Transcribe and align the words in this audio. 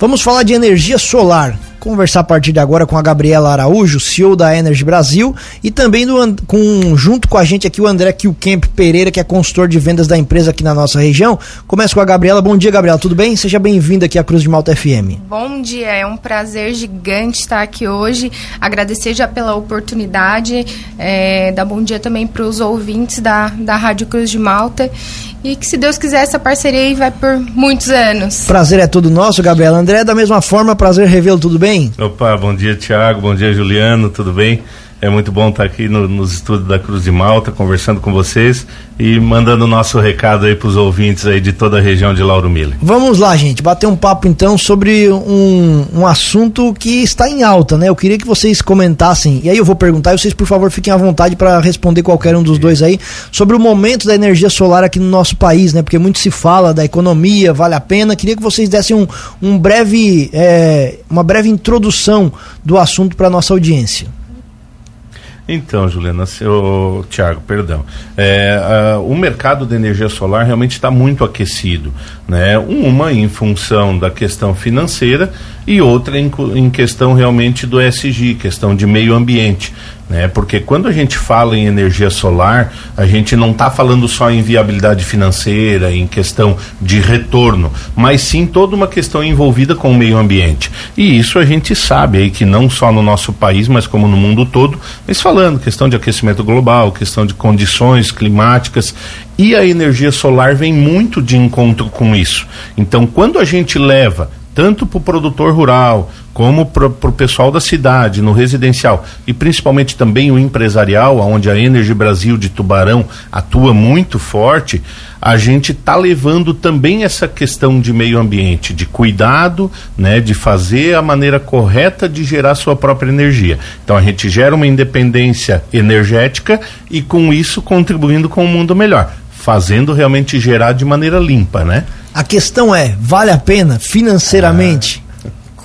Vamos 0.00 0.22
falar 0.22 0.44
de 0.44 0.52
energia 0.52 0.96
solar. 0.96 1.58
Conversar 1.80 2.20
a 2.20 2.24
partir 2.24 2.52
de 2.52 2.60
agora 2.60 2.86
com 2.86 2.96
a 2.96 3.02
Gabriela 3.02 3.50
Araújo, 3.50 3.98
CEO 3.98 4.36
da 4.36 4.56
Energy 4.56 4.84
Brasil, 4.84 5.34
e 5.60 5.72
também 5.72 6.06
do, 6.06 6.14
com, 6.46 6.96
junto 6.96 7.26
com 7.26 7.36
a 7.36 7.44
gente 7.44 7.66
aqui 7.66 7.80
o 7.80 7.86
André 7.86 8.12
Kilkemp 8.12 8.66
Pereira, 8.76 9.10
que 9.10 9.18
é 9.18 9.24
consultor 9.24 9.66
de 9.66 9.76
vendas 9.80 10.06
da 10.06 10.16
empresa 10.16 10.52
aqui 10.52 10.62
na 10.62 10.72
nossa 10.72 11.00
região. 11.00 11.36
Começa 11.66 11.94
com 11.94 12.00
a 12.00 12.04
Gabriela. 12.04 12.40
Bom 12.40 12.56
dia, 12.56 12.70
Gabriela. 12.70 12.96
Tudo 12.96 13.16
bem? 13.16 13.34
Seja 13.34 13.58
bem-vinda 13.58 14.06
aqui 14.06 14.20
à 14.20 14.22
Cruz 14.22 14.40
de 14.40 14.48
Malta 14.48 14.74
FM. 14.76 15.18
Bom 15.28 15.60
dia. 15.60 15.88
É 15.88 16.06
um 16.06 16.16
prazer 16.16 16.74
gigante 16.74 17.40
estar 17.40 17.62
aqui 17.62 17.88
hoje. 17.88 18.30
Agradecer 18.60 19.14
já 19.14 19.26
pela 19.26 19.56
oportunidade. 19.56 20.64
É, 20.96 21.50
dar 21.50 21.64
bom 21.64 21.82
dia 21.82 21.98
também 21.98 22.24
para 22.24 22.44
os 22.44 22.60
ouvintes 22.60 23.18
da, 23.18 23.48
da 23.48 23.74
Rádio 23.74 24.06
Cruz 24.06 24.30
de 24.30 24.38
Malta 24.38 24.88
e 25.42 25.56
que 25.56 25.66
se 25.66 25.76
Deus 25.76 25.98
quiser 25.98 26.22
essa 26.22 26.38
parceria 26.38 26.80
aí 26.80 26.94
vai 26.94 27.10
por 27.10 27.38
muitos 27.38 27.88
anos. 27.90 28.44
Prazer 28.46 28.80
é 28.80 28.86
todo 28.86 29.10
nosso, 29.10 29.42
Gabriela. 29.42 29.78
André, 29.78 30.04
da 30.04 30.14
mesma 30.14 30.40
forma, 30.40 30.74
prazer 30.74 31.06
revê-lo, 31.06 31.38
tudo 31.38 31.58
bem? 31.58 31.92
Opa, 31.98 32.36
bom 32.36 32.54
dia 32.54 32.74
Tiago, 32.74 33.20
bom 33.20 33.34
dia 33.34 33.52
Juliano, 33.52 34.10
tudo 34.10 34.32
bem? 34.32 34.62
É 35.00 35.08
muito 35.08 35.30
bom 35.30 35.48
estar 35.48 35.62
aqui 35.62 35.88
no, 35.88 36.08
nos 36.08 36.32
estúdios 36.32 36.66
da 36.66 36.76
Cruz 36.76 37.04
de 37.04 37.12
Malta, 37.12 37.52
conversando 37.52 38.00
com 38.00 38.12
vocês 38.12 38.66
e 38.98 39.20
mandando 39.20 39.64
o 39.64 39.68
nosso 39.68 40.00
recado 40.00 40.44
aí 40.44 40.56
para 40.56 40.68
os 40.68 40.74
ouvintes 40.74 41.24
aí 41.24 41.40
de 41.40 41.52
toda 41.52 41.78
a 41.78 41.80
região 41.80 42.12
de 42.12 42.20
Lauro 42.20 42.50
Miller. 42.50 42.76
Vamos 42.82 43.20
lá, 43.20 43.36
gente, 43.36 43.62
bater 43.62 43.86
um 43.86 43.94
papo 43.94 44.26
então 44.26 44.58
sobre 44.58 45.08
um, 45.08 45.86
um 45.94 46.04
assunto 46.04 46.74
que 46.74 47.04
está 47.04 47.30
em 47.30 47.44
alta, 47.44 47.78
né? 47.78 47.88
Eu 47.88 47.94
queria 47.94 48.18
que 48.18 48.26
vocês 48.26 48.60
comentassem, 48.60 49.40
e 49.44 49.48
aí 49.48 49.56
eu 49.56 49.64
vou 49.64 49.76
perguntar, 49.76 50.14
e 50.14 50.18
vocês 50.18 50.34
por 50.34 50.48
favor 50.48 50.68
fiquem 50.68 50.92
à 50.92 50.96
vontade 50.96 51.36
para 51.36 51.60
responder 51.60 52.02
qualquer 52.02 52.34
um 52.34 52.42
dos 52.42 52.58
dois 52.58 52.82
aí, 52.82 52.98
sobre 53.30 53.54
o 53.54 53.60
momento 53.60 54.04
da 54.04 54.16
energia 54.16 54.50
solar 54.50 54.82
aqui 54.82 54.98
no 54.98 55.08
nosso 55.08 55.36
país, 55.36 55.72
né? 55.72 55.80
Porque 55.80 55.96
muito 55.96 56.18
se 56.18 56.32
fala 56.32 56.74
da 56.74 56.84
economia, 56.84 57.52
vale 57.52 57.76
a 57.76 57.80
pena. 57.80 58.16
Queria 58.16 58.34
que 58.34 58.42
vocês 58.42 58.68
dessem 58.68 58.96
um, 58.96 59.06
um 59.40 59.56
breve, 59.56 60.28
é, 60.32 60.96
uma 61.08 61.22
breve 61.22 61.48
introdução 61.48 62.32
do 62.64 62.76
assunto 62.76 63.14
para 63.14 63.30
nossa 63.30 63.54
audiência. 63.54 64.17
Então, 65.48 65.88
Juliana, 65.88 66.26
seu 66.26 67.06
Tiago, 67.08 67.40
perdão. 67.40 67.82
É, 68.18 68.60
a, 68.62 68.98
o 68.98 69.16
mercado 69.16 69.64
da 69.64 69.74
energia 69.74 70.10
solar 70.10 70.44
realmente 70.44 70.72
está 70.72 70.90
muito 70.90 71.24
aquecido, 71.24 71.90
né? 72.28 72.58
Uma 72.58 73.14
em 73.14 73.30
função 73.30 73.98
da 73.98 74.10
questão 74.10 74.54
financeira 74.54 75.32
e 75.66 75.80
outra 75.80 76.18
em, 76.18 76.30
em 76.54 76.68
questão 76.68 77.14
realmente 77.14 77.66
do 77.66 77.80
SG, 77.80 78.34
questão 78.34 78.76
de 78.76 78.86
meio 78.86 79.14
ambiente 79.14 79.72
né? 80.08 80.26
Porque 80.28 80.60
quando 80.60 80.88
a 80.88 80.92
gente 80.92 81.18
fala 81.18 81.56
em 81.56 81.66
energia 81.66 82.10
solar, 82.10 82.72
a 82.96 83.06
gente 83.06 83.36
não 83.36 83.50
está 83.50 83.70
falando 83.70 84.08
só 84.08 84.30
em 84.30 84.42
viabilidade 84.42 85.04
financeira, 85.04 85.92
em 85.92 86.06
questão 86.06 86.56
de 86.80 87.00
retorno, 87.00 87.70
mas 87.94 88.22
sim 88.22 88.46
toda 88.46 88.74
uma 88.74 88.86
questão 88.86 89.22
envolvida 89.22 89.74
com 89.74 89.90
o 89.90 89.94
meio 89.94 90.16
ambiente. 90.16 90.70
E 90.96 91.18
isso 91.18 91.38
a 91.38 91.44
gente 91.44 91.74
sabe 91.74 92.18
aí 92.18 92.30
que 92.30 92.44
não 92.44 92.70
só 92.70 92.90
no 92.90 93.02
nosso 93.02 93.32
país, 93.32 93.68
mas 93.68 93.86
como 93.86 94.08
no 94.08 94.16
mundo 94.16 94.46
todo, 94.46 94.78
mas 95.06 95.20
falando 95.20 95.60
questão 95.60 95.88
de 95.88 95.96
aquecimento 95.96 96.42
global, 96.42 96.92
questão 96.92 97.26
de 97.26 97.34
condições 97.34 98.10
climáticas 98.10 98.94
e 99.36 99.54
a 99.54 99.64
energia 99.64 100.10
solar 100.10 100.54
vem 100.54 100.72
muito 100.72 101.22
de 101.22 101.36
encontro 101.36 101.86
com 101.90 102.16
isso. 102.16 102.46
Então, 102.76 103.06
quando 103.06 103.38
a 103.38 103.44
gente 103.44 103.78
leva 103.78 104.30
tanto 104.58 104.84
para 104.84 104.98
o 104.98 105.00
produtor 105.00 105.54
rural 105.54 106.10
como 106.38 106.66
para 106.66 106.86
o 106.86 107.12
pessoal 107.12 107.50
da 107.50 107.60
cidade, 107.60 108.22
no 108.22 108.30
residencial 108.30 109.04
e 109.26 109.32
principalmente 109.32 109.96
também 109.96 110.30
o 110.30 110.38
empresarial, 110.38 111.18
onde 111.18 111.50
a 111.50 111.58
Energy 111.58 111.92
Brasil 111.92 112.36
de 112.38 112.48
Tubarão 112.48 113.04
atua 113.32 113.74
muito 113.74 114.20
forte, 114.20 114.80
a 115.20 115.36
gente 115.36 115.72
está 115.72 115.96
levando 115.96 116.54
também 116.54 117.02
essa 117.02 117.26
questão 117.26 117.80
de 117.80 117.92
meio 117.92 118.20
ambiente, 118.20 118.72
de 118.72 118.86
cuidado, 118.86 119.68
né, 119.96 120.20
de 120.20 120.32
fazer 120.32 120.94
a 120.94 121.02
maneira 121.02 121.40
correta 121.40 122.08
de 122.08 122.22
gerar 122.22 122.54
sua 122.54 122.76
própria 122.76 123.10
energia. 123.10 123.58
Então 123.82 123.96
a 123.96 124.00
gente 124.00 124.30
gera 124.30 124.54
uma 124.54 124.64
independência 124.64 125.64
energética 125.72 126.60
e 126.88 127.02
com 127.02 127.32
isso 127.32 127.60
contribuindo 127.60 128.28
com 128.28 128.44
um 128.44 128.48
mundo 128.48 128.76
melhor, 128.76 129.12
fazendo 129.32 129.92
realmente 129.92 130.38
gerar 130.38 130.70
de 130.70 130.84
maneira 130.84 131.18
limpa, 131.18 131.64
né? 131.64 131.82
A 132.14 132.22
questão 132.22 132.72
é, 132.72 132.94
vale 133.00 133.32
a 133.32 133.38
pena 133.38 133.80
financeiramente? 133.80 135.02
Ah. 135.04 135.07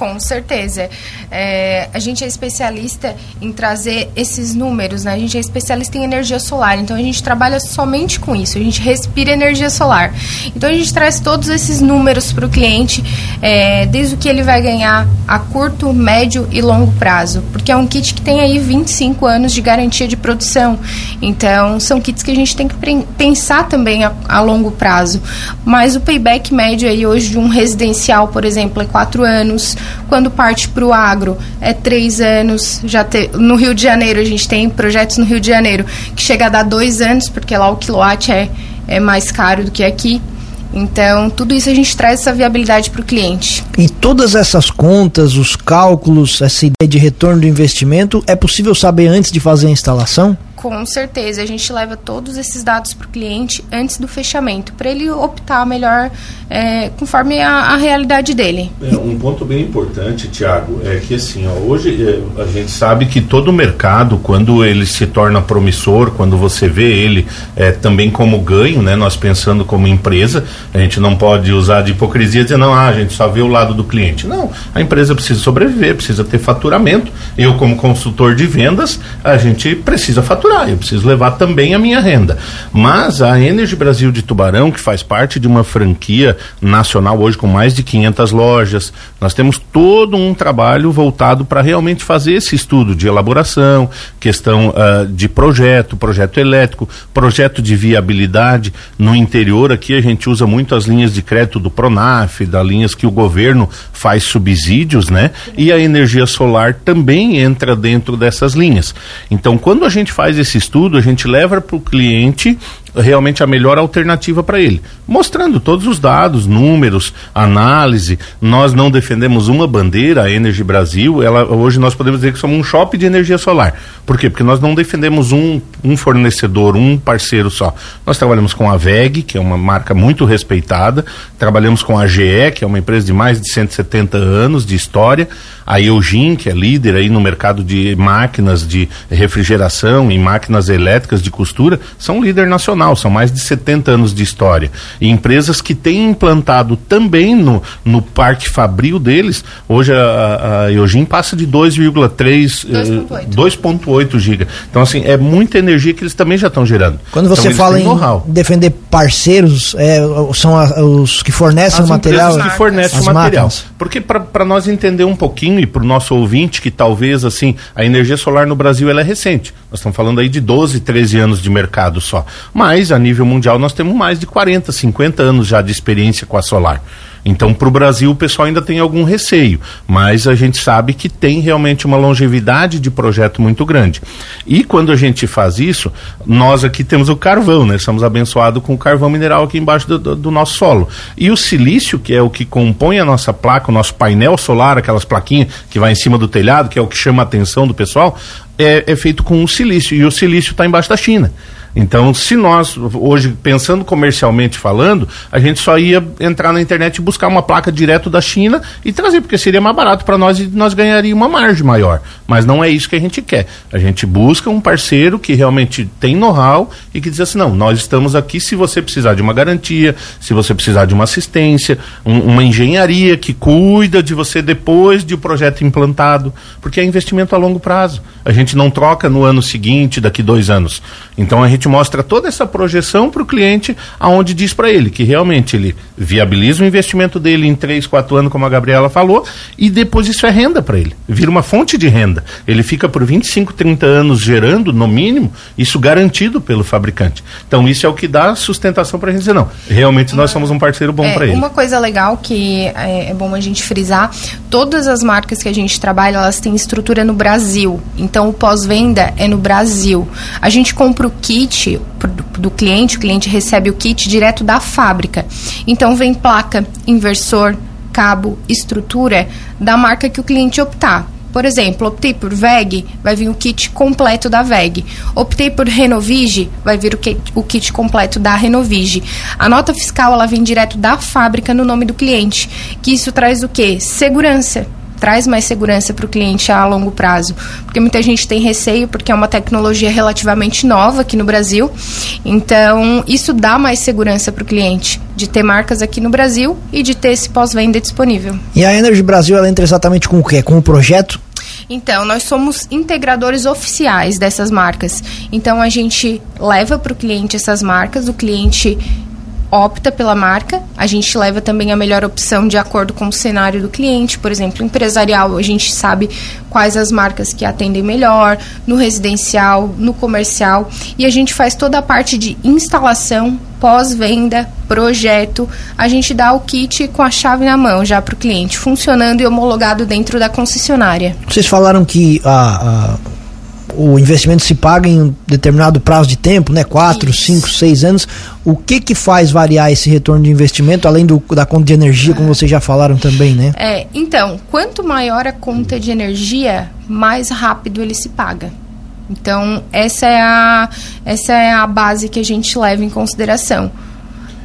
Com 0.04 0.20
certeza. 0.20 0.90
É, 1.32 1.88
a 1.94 1.98
gente 1.98 2.26
é 2.26 2.28
especialista 2.28 3.16
em 3.42 3.54
trazer 3.54 4.12
esses 4.18 4.54
números, 4.54 5.06
né? 5.06 5.14
A 5.14 5.18
gente 5.18 5.38
é 5.38 5.40
especialista 5.40 5.98
em 5.98 6.04
energia 6.04 6.42
solar, 6.42 6.78
então 6.78 6.98
a 6.98 7.00
gente 7.00 7.24
trabalha 7.24 7.58
somente 7.58 8.20
com 8.20 8.36
isso, 8.36 8.58
a 8.58 8.62
gente 8.62 8.82
respira 8.82 9.32
energia 9.32 9.70
solar. 9.70 10.14
Então 10.54 10.70
a 10.70 10.74
gente 10.74 10.94
traz 10.94 11.22
todos 11.22 11.48
esses 11.48 11.80
números 11.80 12.34
para 12.34 12.46
o 12.46 12.50
cliente, 12.50 13.02
é, 13.42 13.86
desde 13.86 14.16
o 14.16 14.18
que 14.18 14.28
ele 14.28 14.44
vai 14.44 14.62
ganhar 14.62 15.08
a 15.26 15.40
curto, 15.40 15.94
médio 15.94 16.50
e 16.52 16.62
longo 16.62 16.92
prazo, 17.00 17.42
porque 17.54 17.72
é 17.72 17.76
um 17.78 17.88
kit 17.88 18.14
que 18.14 18.22
tem 18.22 18.42
aí 18.42 18.60
25 18.60 19.26
anos 19.26 19.54
de 19.54 19.62
garantia 19.62 20.06
de 20.06 20.18
produção. 20.18 20.78
Então 21.22 21.80
são 21.80 22.02
kits 22.02 22.24
que 22.24 22.32
a 22.32 22.36
gente 22.36 22.58
tem 22.58 22.68
que 22.68 22.76
pensar 23.18 23.70
também 23.70 24.04
a, 24.04 24.12
a 24.28 24.42
longo 24.42 24.70
prazo. 24.72 25.22
Mas 25.64 25.96
o 25.96 26.02
payback 26.02 26.54
médio 26.54 26.90
aí 26.90 27.08
hoje 27.08 27.30
de 27.30 27.40
um 27.40 27.48
residencial, 27.48 28.28
por 28.28 28.44
exemplo, 28.44 28.84
é 28.84 28.86
4 28.86 29.24
anos. 29.24 29.78
Quando 30.08 30.30
parte 30.30 30.68
para 30.70 30.86
o 30.86 30.94
agro, 30.94 31.38
é 31.60 31.74
três 31.74 32.20
anos. 32.22 32.82
Já 32.84 33.04
te, 33.04 33.30
no 33.34 33.56
Rio 33.56 33.74
de 33.74 33.84
Janeiro, 33.84 34.20
a 34.20 34.26
gente 34.26 34.48
tem 34.48 34.70
projetos 34.70 35.18
no 35.18 35.26
Rio 35.26 35.40
de 35.40 35.48
Janeiro 35.48 35.86
que 36.16 36.22
chega 36.22 36.48
a 36.48 36.50
dar 36.50 36.64
dois 36.64 37.02
anos, 37.02 37.30
porque 37.30 37.58
lá 37.58 37.70
o 37.70 37.78
quilowatt 37.78 38.32
é, 38.32 38.50
é 38.88 39.00
mais 39.00 39.32
caro 39.32 39.66
do 39.66 39.72
que 39.72 39.84
aqui. 39.84 40.22
Então, 40.74 41.30
tudo 41.30 41.54
isso 41.54 41.70
a 41.70 41.74
gente 41.74 41.96
traz 41.96 42.22
essa 42.22 42.34
viabilidade 42.34 42.90
para 42.90 43.02
o 43.02 43.04
cliente. 43.04 43.64
Em 43.78 43.88
todas 43.88 44.34
essas 44.34 44.72
contas, 44.72 45.36
os 45.36 45.56
cálculos, 45.56 46.42
essa 46.42 46.66
ideia 46.66 46.90
de 46.90 46.98
retorno 46.98 47.42
do 47.42 47.48
investimento, 47.48 48.24
é 48.26 48.36
possível 48.36 48.74
saber 48.74 49.08
antes 49.08 49.32
de 49.32 49.40
fazer 49.40 49.68
a 49.68 49.72
instalação? 49.72 50.36
Com 50.64 50.86
certeza, 50.86 51.42
a 51.42 51.46
gente 51.46 51.74
leva 51.74 51.98
todos 51.98 52.38
esses 52.38 52.64
dados 52.64 52.94
para 52.94 53.06
o 53.06 53.10
cliente 53.10 53.62
antes 53.70 53.98
do 53.98 54.08
fechamento, 54.08 54.72
para 54.72 54.90
ele 54.90 55.10
optar 55.10 55.66
melhor 55.66 56.10
é, 56.50 56.90
conforme 56.98 57.42
a, 57.42 57.52
a, 57.52 57.76
realidade 57.76 58.34
dele. 58.34 58.72
É, 58.82 58.96
um 58.96 59.20
ponto 59.20 59.44
bem 59.44 59.64
importante, 59.64 60.30
Tiago, 60.30 60.80
é 60.86 61.02
que 61.06 61.16
assim, 61.16 61.46
ó, 61.46 61.52
hoje 61.70 62.02
é, 62.02 62.42
a 62.42 62.46
gente 62.46 62.72
sabe 62.72 63.08
que 63.08 63.20
todo 63.20 63.52
mercado, 63.52 64.18
quando 64.20 64.64
ele 64.64 64.86
se 64.86 65.06
torna 65.06 65.42
promissor, 65.42 66.12
quando 66.12 66.38
você 66.38 66.70
vê 66.70 66.94
ele 66.94 67.28
é, 67.58 67.72
também 67.72 68.10
como 68.10 68.40
ganho, 68.40 68.82
né, 68.82 68.96
nós 68.96 69.18
pensando 69.18 69.66
como 69.66 69.86
empresa, 69.86 70.46
a 70.74 70.78
gente 70.78 70.98
não 70.98 71.18
pode 71.18 71.52
usar 71.52 71.82
de 71.82 71.92
hipocrisia 71.92 72.40
e 72.40 72.44
dizer, 72.46 72.58
não, 72.58 72.74
ah, 72.74 72.88
a 72.88 72.94
gente 72.94 73.12
só 73.12 73.28
vê 73.28 73.42
o 73.42 73.48
lado 73.48 73.74
do 73.74 73.84
cliente. 73.84 74.26
Não, 74.26 74.50
a 74.74 74.80
empresa 74.80 75.14
precisa 75.14 75.42
sobreviver, 75.42 75.96
precisa 75.96 76.24
ter 76.24 76.38
faturamento. 76.38 77.12
Eu, 77.38 77.56
como 77.56 77.76
consultor 77.76 78.34
de 78.34 78.46
vendas, 78.46 78.98
a 79.22 79.36
gente 79.36 79.76
precisa 79.76 80.22
faturar 80.22 80.53
eu 80.68 80.78
preciso 80.78 81.08
levar 81.08 81.32
também 81.32 81.74
a 81.74 81.80
minha 81.80 82.00
renda. 82.00 82.38
Mas 82.72 83.22
a 83.22 83.40
Energy 83.40 83.76
Brasil 83.76 84.12
de 84.12 84.22
Tubarão, 84.22 84.72
que 84.72 84.80
faz 84.80 85.04
parte 85.04 85.40
de 85.40 85.48
uma 85.48 85.64
franquia 85.64 86.38
nacional 86.62 87.20
hoje 87.20 87.38
com 87.38 87.48
mais 87.48 87.74
de 87.74 87.84
500 87.84 88.32
lojas, 88.32 88.94
nós 89.20 89.34
temos 89.34 89.58
todo 89.58 90.16
um 90.16 90.34
trabalho 90.34 90.92
voltado 90.92 91.44
para 91.46 91.62
realmente 91.62 92.04
fazer 92.04 92.34
esse 92.34 92.56
estudo 92.56 92.96
de 92.96 93.08
elaboração, 93.08 93.90
questão 94.20 94.70
uh, 94.70 95.08
de 95.08 95.28
projeto, 95.28 95.98
projeto 95.98 96.40
elétrico, 96.40 96.88
projeto 97.14 97.62
de 97.62 97.76
viabilidade. 97.76 98.74
No 98.98 99.16
interior 99.16 99.72
aqui 99.72 99.96
a 99.96 100.02
gente 100.02 100.30
usa 100.30 100.46
muito 100.46 100.76
as 100.76 100.86
linhas 100.86 101.14
de 101.14 101.22
crédito 101.22 101.60
do 101.60 101.72
Pronaf, 101.72 102.46
das 102.46 102.66
linhas 102.66 102.96
que 102.96 103.08
o 103.08 103.12
governo 103.12 103.70
faz 103.92 104.24
subsídios, 104.24 105.10
né? 105.10 105.32
E 105.58 105.72
a 105.72 105.80
energia 105.80 106.26
solar 106.26 106.74
também 106.74 107.38
entra 107.38 107.76
dentro 107.76 108.18
dessas 108.18 108.54
linhas. 108.54 108.94
Então, 109.30 109.58
quando 109.58 109.86
a 109.86 109.90
gente 109.90 110.12
faz 110.12 110.38
esse 110.44 110.58
estudo, 110.58 110.98
a 110.98 111.02
gente 111.02 111.28
leva 111.28 111.60
para 111.60 111.76
o 111.76 111.82
cliente 111.82 112.58
realmente 112.96 113.44
a 113.44 113.48
melhor 113.48 113.78
alternativa 113.78 114.44
para 114.44 114.60
ele, 114.60 114.82
mostrando 115.08 115.60
todos 115.60 115.88
os 115.88 116.00
dados, 116.00 116.46
números, 116.46 117.14
análise. 117.34 118.20
Nós 118.42 118.74
não 118.74 118.92
defendemos 118.92 119.48
uma 119.48 119.68
bandeira, 119.68 120.24
a 120.24 120.32
Energy 120.32 120.64
Brasil. 120.64 121.24
Ela, 121.24 121.46
hoje 121.46 121.80
nós 121.80 121.96
podemos 121.96 122.20
dizer 122.20 122.34
que 122.34 122.40
somos 122.40 122.58
um 122.58 122.64
shopping 122.64 122.98
de 122.98 123.06
energia 123.06 123.38
solar. 123.38 123.74
Por 124.06 124.18
quê? 124.18 124.30
Porque 124.30 124.44
nós 124.44 124.60
não 124.60 124.76
defendemos 124.76 125.32
um, 125.32 125.60
um 125.84 125.98
fornecedor, 125.98 126.76
um 126.76 126.98
parceiro 126.98 127.50
só. 127.50 127.74
Nós 128.06 128.18
trabalhamos 128.18 128.54
com 128.54 128.70
a 128.70 128.78
VEG, 128.78 129.24
que 129.24 129.38
é 129.38 129.42
uma 129.42 129.58
marca 129.58 129.94
muito 129.94 130.26
respeitada, 130.26 131.06
trabalhamos 131.40 131.82
com 131.82 131.98
a 131.98 132.06
GE, 132.06 132.52
que 132.56 132.64
é 132.64 132.68
uma 132.68 132.80
empresa 132.80 133.06
de 133.06 133.14
mais 133.14 133.42
de 133.42 133.52
170 133.52 134.18
anos 134.18 134.66
de 134.66 134.76
história, 134.76 135.28
a 135.66 135.80
Eugin, 135.80 136.36
que 136.36 136.50
é 136.50 136.54
líder 136.54 136.96
aí 136.96 137.10
no 137.10 137.22
mercado 137.22 137.64
de 137.64 137.96
máquinas 137.96 138.68
de 138.68 138.90
refrigeração 139.10 140.12
e 140.12 140.20
máquinas 140.20 140.70
elétricas 140.70 141.22
de 141.22 141.32
costura, 141.32 141.80
são 141.98 142.22
líder 142.22 142.48
nacional 142.48 142.83
tradicional, 142.84 142.96
são 142.96 143.10
mais 143.10 143.32
de 143.32 143.40
70 143.40 143.92
anos 143.92 144.14
de 144.14 144.24
história. 144.24 144.72
E 145.00 145.10
empresas 145.10 145.62
que 145.62 145.74
têm 145.74 146.10
implantado 146.10 146.76
também 146.76 147.36
no, 147.36 147.62
no 147.86 148.02
parque 148.02 148.50
fabril 148.50 149.00
deles, 149.00 149.44
hoje 149.68 149.94
a, 149.94 150.66
a 150.66 150.72
Eugene 150.72 151.06
passa 151.06 151.36
de 151.36 151.48
2,3, 151.48 152.66
2,8 153.30 154.20
giga. 154.20 154.48
Então, 154.70 154.82
assim, 154.82 155.04
é 155.06 155.16
muita 155.18 155.58
energia 155.58 155.94
que 155.94 156.04
eles 156.04 156.14
também 156.14 156.38
já 156.38 156.48
estão 156.48 156.66
gerando. 156.66 157.00
Quando 157.12 157.30
você 157.30 157.50
então, 157.50 157.58
fala 157.58 157.80
em 157.80 158.32
defender 158.32 158.72
parceiros, 158.90 159.76
é, 159.78 160.00
são 160.34 160.58
a, 160.58 160.82
os 160.84 161.24
que 161.24 161.32
fornecem 161.32 161.82
As 161.82 161.86
o 161.86 161.90
material? 161.90 162.38
que 162.38 162.50
fornecem 162.52 163.00
o 163.00 163.06
material. 163.06 163.46
Máquinas. 163.46 163.66
Porque 163.78 164.02
para 164.02 164.46
nós 164.46 164.68
entender 164.68 165.04
um 165.04 165.16
pouquinho 165.16 165.60
e 165.60 165.66
para 165.66 165.82
o 165.82 165.86
nosso 165.86 166.16
ouvinte 166.16 166.62
que 166.62 166.72
talvez, 166.72 167.24
assim, 167.24 167.56
a 167.76 167.86
energia 167.86 168.18
solar 168.18 168.46
no 168.48 168.56
Brasil 168.56 168.90
ela 168.90 169.02
é 169.02 169.04
recente. 169.04 169.54
Nós 169.70 169.80
estamos 169.80 169.96
falando 169.96 170.20
aí 170.20 170.30
de 170.30 170.40
12, 170.40 170.80
13 170.80 171.20
anos 171.20 171.42
de 171.42 171.50
mercado 171.50 172.02
só. 172.02 172.26
Mas, 172.54 172.73
a 172.92 173.00
nível 173.00 173.26
mundial, 173.26 173.60
nós 173.60 173.74
temos 173.74 173.96
mais 173.96 174.20
de 174.20 174.26
40, 174.26 174.72
50 174.72 175.22
anos 175.22 175.48
já 175.48 175.62
de 175.62 175.72
experiência 175.72 176.26
com 176.26 176.38
a 176.38 176.42
solar. 176.42 176.82
Então, 177.26 177.54
para 177.54 177.68
o 177.68 177.72
Brasil, 177.72 178.12
o 178.12 178.16
pessoal 178.16 178.48
ainda 178.48 178.62
tem 178.62 178.80
algum 178.80 179.04
receio, 179.04 179.60
mas 179.88 180.28
a 180.28 180.36
gente 180.36 180.58
sabe 180.58 180.94
que 180.94 181.08
tem 181.08 181.40
realmente 181.40 181.86
uma 181.86 181.96
longevidade 181.96 182.80
de 182.80 182.92
projeto 182.92 183.42
muito 183.42 183.66
grande. 183.66 184.02
E 184.46 184.64
quando 184.64 184.92
a 184.92 184.96
gente 184.96 185.26
faz 185.26 185.58
isso, 185.58 185.92
nós 186.26 186.64
aqui 186.64 186.84
temos 186.84 187.08
o 187.08 187.16
carvão, 187.16 187.66
né? 187.66 187.78
Somos 187.78 188.04
abençoados 188.04 188.62
com 188.62 188.74
o 188.74 188.78
carvão 188.78 189.10
mineral 189.10 189.44
aqui 189.44 189.58
embaixo 189.58 189.88
do, 189.88 189.98
do, 189.98 190.16
do, 190.16 190.32
nosso 190.32 190.56
solo. 190.56 190.90
E 191.18 191.32
o 191.32 191.38
silício, 191.38 191.98
que 191.98 192.14
é 192.14 192.22
o 192.22 192.30
que 192.30 192.44
compõe 192.44 193.00
a 193.00 193.06
nossa 193.06 193.32
placa, 193.32 193.72
o 193.72 193.74
nosso 193.74 193.96
painel 193.96 194.38
solar, 194.38 194.78
aquelas 194.78 195.06
plaquinhas 195.06 195.48
que 195.70 195.80
vai 195.80 195.94
em 195.94 195.96
cima 195.96 196.18
do 196.18 196.28
telhado, 196.28 196.68
que 196.68 196.78
é 196.78 196.82
o 196.82 196.88
que 196.88 196.98
chama 196.98 197.24
a 197.24 197.26
atenção 197.26 197.66
do 197.66 197.74
pessoal, 197.74 198.18
é, 198.58 198.84
é 198.86 198.96
feito 198.96 199.24
com 199.24 199.42
o 199.44 199.48
silício. 199.48 199.96
E 199.96 200.04
o 200.04 200.12
silício 200.12 200.52
está 200.52 200.66
embaixo 200.66 200.90
da 200.90 200.98
China. 200.98 201.32
Então, 201.76 202.14
se 202.14 202.36
nós, 202.36 202.78
hoje, 202.78 203.36
pensando 203.42 203.84
comercialmente 203.84 204.58
falando, 204.58 205.08
a 205.32 205.40
gente 205.40 205.60
só 205.60 205.78
ia 205.78 206.06
entrar 206.20 206.54
na 206.54 206.62
internet 206.62 206.98
e 206.98 207.02
buscar 207.02 207.28
uma 207.28 207.42
placa 207.42 207.72
direto 207.72 208.10
da 208.10 208.22
China 208.22 208.62
e 208.86 208.94
trazer, 208.94 209.22
porque 209.22 209.38
seria 209.38 209.60
mais 209.60 209.76
barato 209.76 210.06
para 210.06 210.18
nós 210.18 210.40
e 210.40 210.48
nós 210.48 210.74
ganharíamos 210.74 211.22
uma 211.22 211.30
margem 211.30 211.64
maior. 211.64 212.02
Mas 212.28 212.46
não 212.46 212.64
é 212.64 212.70
isso 212.70 212.88
que 212.88 212.96
a 212.96 213.00
gente 213.00 213.22
quer. 213.22 213.48
A 213.72 213.80
gente 213.80 214.06
busca 214.06 214.50
um 214.50 214.62
parceiro 214.62 215.18
que 215.18 215.34
realmente 215.34 215.90
tem 216.00 216.16
know-how 216.16 216.70
e 216.94 217.02
que 217.02 217.10
diz 217.10 217.20
assim: 217.20 217.38
não, 217.38 217.56
nós 217.56 217.80
estamos 217.80 218.16
aqui 218.16 218.40
se 218.40 218.56
você 218.56 218.82
precisar 218.82 219.16
de 219.16 219.22
uma 219.22 219.34
garantia, 219.34 219.96
se 220.20 220.34
você 220.34 220.54
precisar 220.54 220.86
de 220.86 220.94
uma 220.94 221.06
assistência, 221.06 221.80
um, 222.06 222.20
uma 222.20 222.44
engenharia 222.44 223.18
que 223.18 223.34
cuida 223.34 224.04
de 224.04 224.14
você 224.14 224.42
depois 224.42 225.04
de 225.04 225.16
o 225.16 225.18
projeto 225.18 225.64
implantado, 225.64 226.34
porque 226.62 226.80
é 226.80 226.84
investimento 226.84 227.36
a 227.36 227.38
longo 227.38 227.60
prazo. 227.60 228.02
A 228.24 228.32
gente 228.32 228.56
não 228.56 228.70
troca 228.70 229.10
no 229.10 229.24
ano 229.24 229.42
seguinte, 229.42 230.00
daqui 230.00 230.22
dois 230.22 230.50
anos. 230.50 230.82
Então 231.18 231.44
a 231.44 231.50
gente 231.50 231.63
mostra 231.68 232.04
toda 232.04 232.28
essa 232.28 232.46
projeção 232.46 233.10
para 233.10 233.22
o 233.22 233.26
cliente, 233.26 233.76
aonde 234.00 234.34
diz 234.34 234.54
para 234.54 234.72
ele 234.72 234.90
que 234.90 235.04
realmente 235.04 235.56
ele 235.56 235.76
viabiliza 235.98 236.64
o 236.64 236.68
investimento 236.68 237.20
dele 237.20 237.48
em 237.48 237.56
3, 237.56 237.88
4 237.88 238.16
anos, 238.16 238.32
como 238.32 238.46
a 238.46 238.50
Gabriela 238.50 238.90
falou, 238.90 239.26
e 239.58 239.70
depois 239.70 240.08
isso 240.08 240.26
é 240.26 240.30
renda 240.30 240.62
para 240.62 240.78
ele. 240.78 240.96
Vira 241.08 241.30
uma 241.30 241.44
fonte 241.44 241.78
de 241.78 241.88
renda. 241.88 242.24
Ele 242.48 242.64
fica 242.64 242.90
por 242.90 243.04
25, 243.04 243.54
30 243.54 243.86
anos 243.86 244.20
gerando, 244.20 244.74
no 244.74 244.88
mínimo, 244.88 245.32
isso 245.58 245.80
garantido 245.80 246.42
pelo 246.42 246.64
fabricante. 246.64 247.24
Então 247.48 247.68
isso 247.68 247.86
é 247.86 247.90
o 247.90 247.94
que 247.94 248.08
dá 248.08 248.36
sustentação 248.36 249.00
para 249.00 249.10
a 249.10 249.12
gente 249.12 249.22
dizer, 249.22 249.34
não, 249.34 249.50
realmente 249.68 250.16
nós 250.16 250.32
somos 250.32 250.50
um 250.50 250.60
parceiro 250.60 250.92
bom 250.92 251.06
é, 251.06 251.14
para 251.14 251.26
ele. 251.26 251.36
Uma 251.36 251.50
coisa 251.50 251.80
legal 251.80 252.18
que 252.18 252.68
é, 252.76 253.10
é 253.10 253.14
bom 253.14 253.34
a 253.34 253.40
gente 253.40 253.64
frisar, 253.64 254.12
todas 254.50 254.88
as 254.88 255.04
marcas 255.04 255.42
que 255.42 255.50
a 255.50 255.54
gente 255.54 255.80
trabalha, 255.80 256.18
elas 256.18 256.40
têm 256.40 256.56
estrutura 256.56 257.04
no 257.04 257.14
Brasil. 257.14 257.82
Então 257.98 258.30
o 258.30 258.34
pós-venda 258.34 259.14
é 259.18 259.28
no 259.28 259.38
Brasil. 259.38 260.08
A 260.42 260.50
gente 260.50 260.74
compra 260.74 261.08
o 261.08 261.12
kit 261.12 261.53
do 262.40 262.52
cliente, 262.52 262.98
o 262.98 263.00
cliente 263.00 263.30
recebe 263.30 263.70
o 263.70 263.74
kit 263.74 264.10
direto 264.10 264.44
da 264.44 264.60
fábrica. 264.60 265.26
Então 265.68 265.96
vem 265.96 266.14
placa, 266.14 266.66
inversor, 266.86 267.56
cabo, 267.92 268.38
estrutura 268.50 269.28
da 269.60 269.78
marca 269.78 270.10
que 270.10 270.20
o 270.20 270.24
cliente 270.24 270.60
optar. 270.60 271.08
Por 271.32 271.46
exemplo, 271.46 271.88
optei 271.88 272.14
por 272.14 272.32
VEG, 272.32 272.86
vai 273.04 273.16
vir 273.16 273.28
o 273.28 273.34
kit 273.34 273.72
completo 273.72 274.30
da 274.30 274.44
VEG. 274.44 274.86
Optei 275.16 275.50
por 275.50 275.68
Renovige, 275.68 276.50
vai 276.64 276.78
vir 276.78 276.94
o 276.94 276.98
kit, 276.98 277.20
o 277.34 277.42
kit 277.42 277.74
completo 277.74 278.20
da 278.20 278.36
Renovige. 278.36 279.02
A 279.40 279.50
nota 279.50 279.74
fiscal 279.74 280.14
ela 280.14 280.28
vem 280.28 280.44
direto 280.44 280.78
da 280.78 280.98
fábrica 280.98 281.54
no 281.54 281.66
nome 281.66 281.86
do 281.86 281.94
cliente, 281.96 282.78
que 282.84 282.94
isso 282.94 283.12
traz 283.12 283.42
o 283.42 283.50
quê? 283.50 283.80
Segurança 283.80 284.68
traz 285.04 285.28
mais 285.28 285.44
segurança 285.44 285.94
para 285.94 286.06
o 286.06 286.08
cliente 286.08 286.50
a 286.50 286.66
longo 286.66 286.90
prazo. 286.90 287.36
Porque 287.66 287.78
muita 287.78 288.02
gente 288.02 288.26
tem 288.26 288.40
receio, 288.40 288.88
porque 288.88 289.12
é 289.12 289.16
uma 289.16 289.28
tecnologia 289.28 289.92
relativamente 289.92 290.66
nova 290.66 291.02
aqui 291.02 291.18
no 291.18 291.26
Brasil. 291.26 291.70
Então, 292.24 293.04
isso 293.06 293.34
dá 293.34 293.60
mais 293.60 293.80
segurança 293.80 294.32
para 294.32 294.44
o 294.44 294.46
cliente, 294.46 295.02
de 295.14 295.28
ter 295.28 295.44
marcas 295.44 295.82
aqui 295.82 296.00
no 296.00 296.10
Brasil 296.10 296.58
e 296.72 296.82
de 296.82 296.96
ter 296.96 297.10
esse 297.10 297.28
pós-venda 297.30 297.82
disponível. 297.82 298.40
E 298.56 298.64
a 298.64 298.74
Energy 298.74 299.04
Brasil, 299.04 299.36
ela 299.36 299.50
entra 299.50 299.66
exatamente 299.66 300.08
com 300.08 300.20
o 300.20 300.24
quê? 300.24 300.42
Com 300.42 300.58
o 300.58 300.62
projeto? 300.62 301.20
Então, 301.70 302.06
nós 302.06 302.24
somos 302.24 302.66
integradores 302.72 303.46
oficiais 303.46 304.18
dessas 304.18 304.50
marcas. 304.50 305.04
Então, 305.34 305.62
a 305.62 305.68
gente 305.68 306.22
leva 306.40 306.80
para 306.80 306.94
o 306.94 306.96
cliente 306.96 307.36
essas 307.36 307.62
marcas, 307.62 308.08
o 308.08 308.14
cliente 308.14 308.78
opta 309.54 309.92
pela 309.92 310.16
marca, 310.16 310.64
a 310.76 310.88
gente 310.88 311.16
leva 311.16 311.40
também 311.40 311.72
a 311.72 311.76
melhor 311.76 312.04
opção 312.04 312.48
de 312.48 312.58
acordo 312.58 312.92
com 312.92 313.08
o 313.08 313.14
cenário 313.14 313.62
do 313.62 313.70
cliente, 313.70 314.18
por 314.18 314.32
exemplo, 314.32 314.66
empresarial, 314.66 315.38
a 315.38 315.42
gente 315.44 315.72
sabe 315.72 316.10
quais 316.50 316.76
as 316.76 316.92
marcas 316.92 317.34
que 317.34 317.46
atendem 317.46 317.84
melhor, 317.84 318.38
no 318.66 318.76
residencial, 318.76 319.74
no 319.78 319.94
comercial, 319.94 320.70
e 320.98 321.06
a 321.06 321.10
gente 321.10 321.36
faz 321.36 321.54
toda 321.54 321.78
a 321.78 321.82
parte 321.84 322.18
de 322.18 322.36
instalação, 322.44 323.40
pós-venda, 323.60 324.50
projeto, 324.68 325.48
a 325.78 325.88
gente 325.88 326.16
dá 326.16 326.34
o 326.34 326.40
kit 326.40 326.88
com 326.88 327.04
a 327.04 327.12
chave 327.12 327.46
na 327.46 327.56
mão 327.56 327.86
já 327.86 328.02
para 328.02 328.16
o 328.16 328.18
cliente, 328.18 328.58
funcionando 328.58 329.22
e 329.22 329.26
homologado 329.26 329.86
dentro 329.86 330.20
da 330.20 330.30
concessionária. 330.30 331.16
Vocês 331.30 331.46
falaram 331.46 331.86
que 331.86 332.20
a, 332.26 332.98
o 333.78 333.98
investimento 334.00 334.44
se 334.44 334.56
paga 334.56 334.88
em 334.88 335.02
um 335.02 335.16
determinado 335.28 335.80
prazo 335.80 336.08
de 336.08 336.18
tempo, 336.18 336.52
né? 336.52 336.64
Quatro, 336.64 337.10
Isso. 337.10 337.24
cinco, 337.24 337.50
seis 337.50 337.84
anos. 337.84 338.08
O 338.46 338.56
que 338.56 338.80
que 338.80 338.96
faz 338.96 339.32
variar 339.32 339.72
esse 339.72 339.90
retorno 339.90 340.24
de 340.24 340.30
investimento, 340.30 340.88
além 340.88 341.06
do, 341.06 341.22
da 341.32 341.46
conta 341.46 341.66
de 341.66 341.74
energia, 341.74 342.14
como 342.14 342.28
vocês 342.28 342.50
já 342.50 342.60
falaram 342.60 342.98
também, 342.98 343.34
né? 343.34 343.54
É, 343.56 343.88
então, 343.94 344.40
quanto 344.52 344.84
maior 344.84 345.28
a 345.28 345.32
conta 345.32 345.80
de 345.80 345.92
energia, 345.92 346.70
mais 346.88 347.30
rápido 347.30 347.82
ele 347.82 347.94
se 347.94 348.10
paga. 348.10 348.52
Então, 349.10 349.64
essa 349.72 350.06
é 350.06 350.22
a, 350.22 350.70
essa 351.06 351.34
é 351.34 351.52
a 351.52 351.68
base 351.68 352.10
que 352.10 352.20
a 352.20 352.24
gente 352.24 352.58
leva 352.58 352.84
em 352.84 352.90
consideração. 352.90 353.72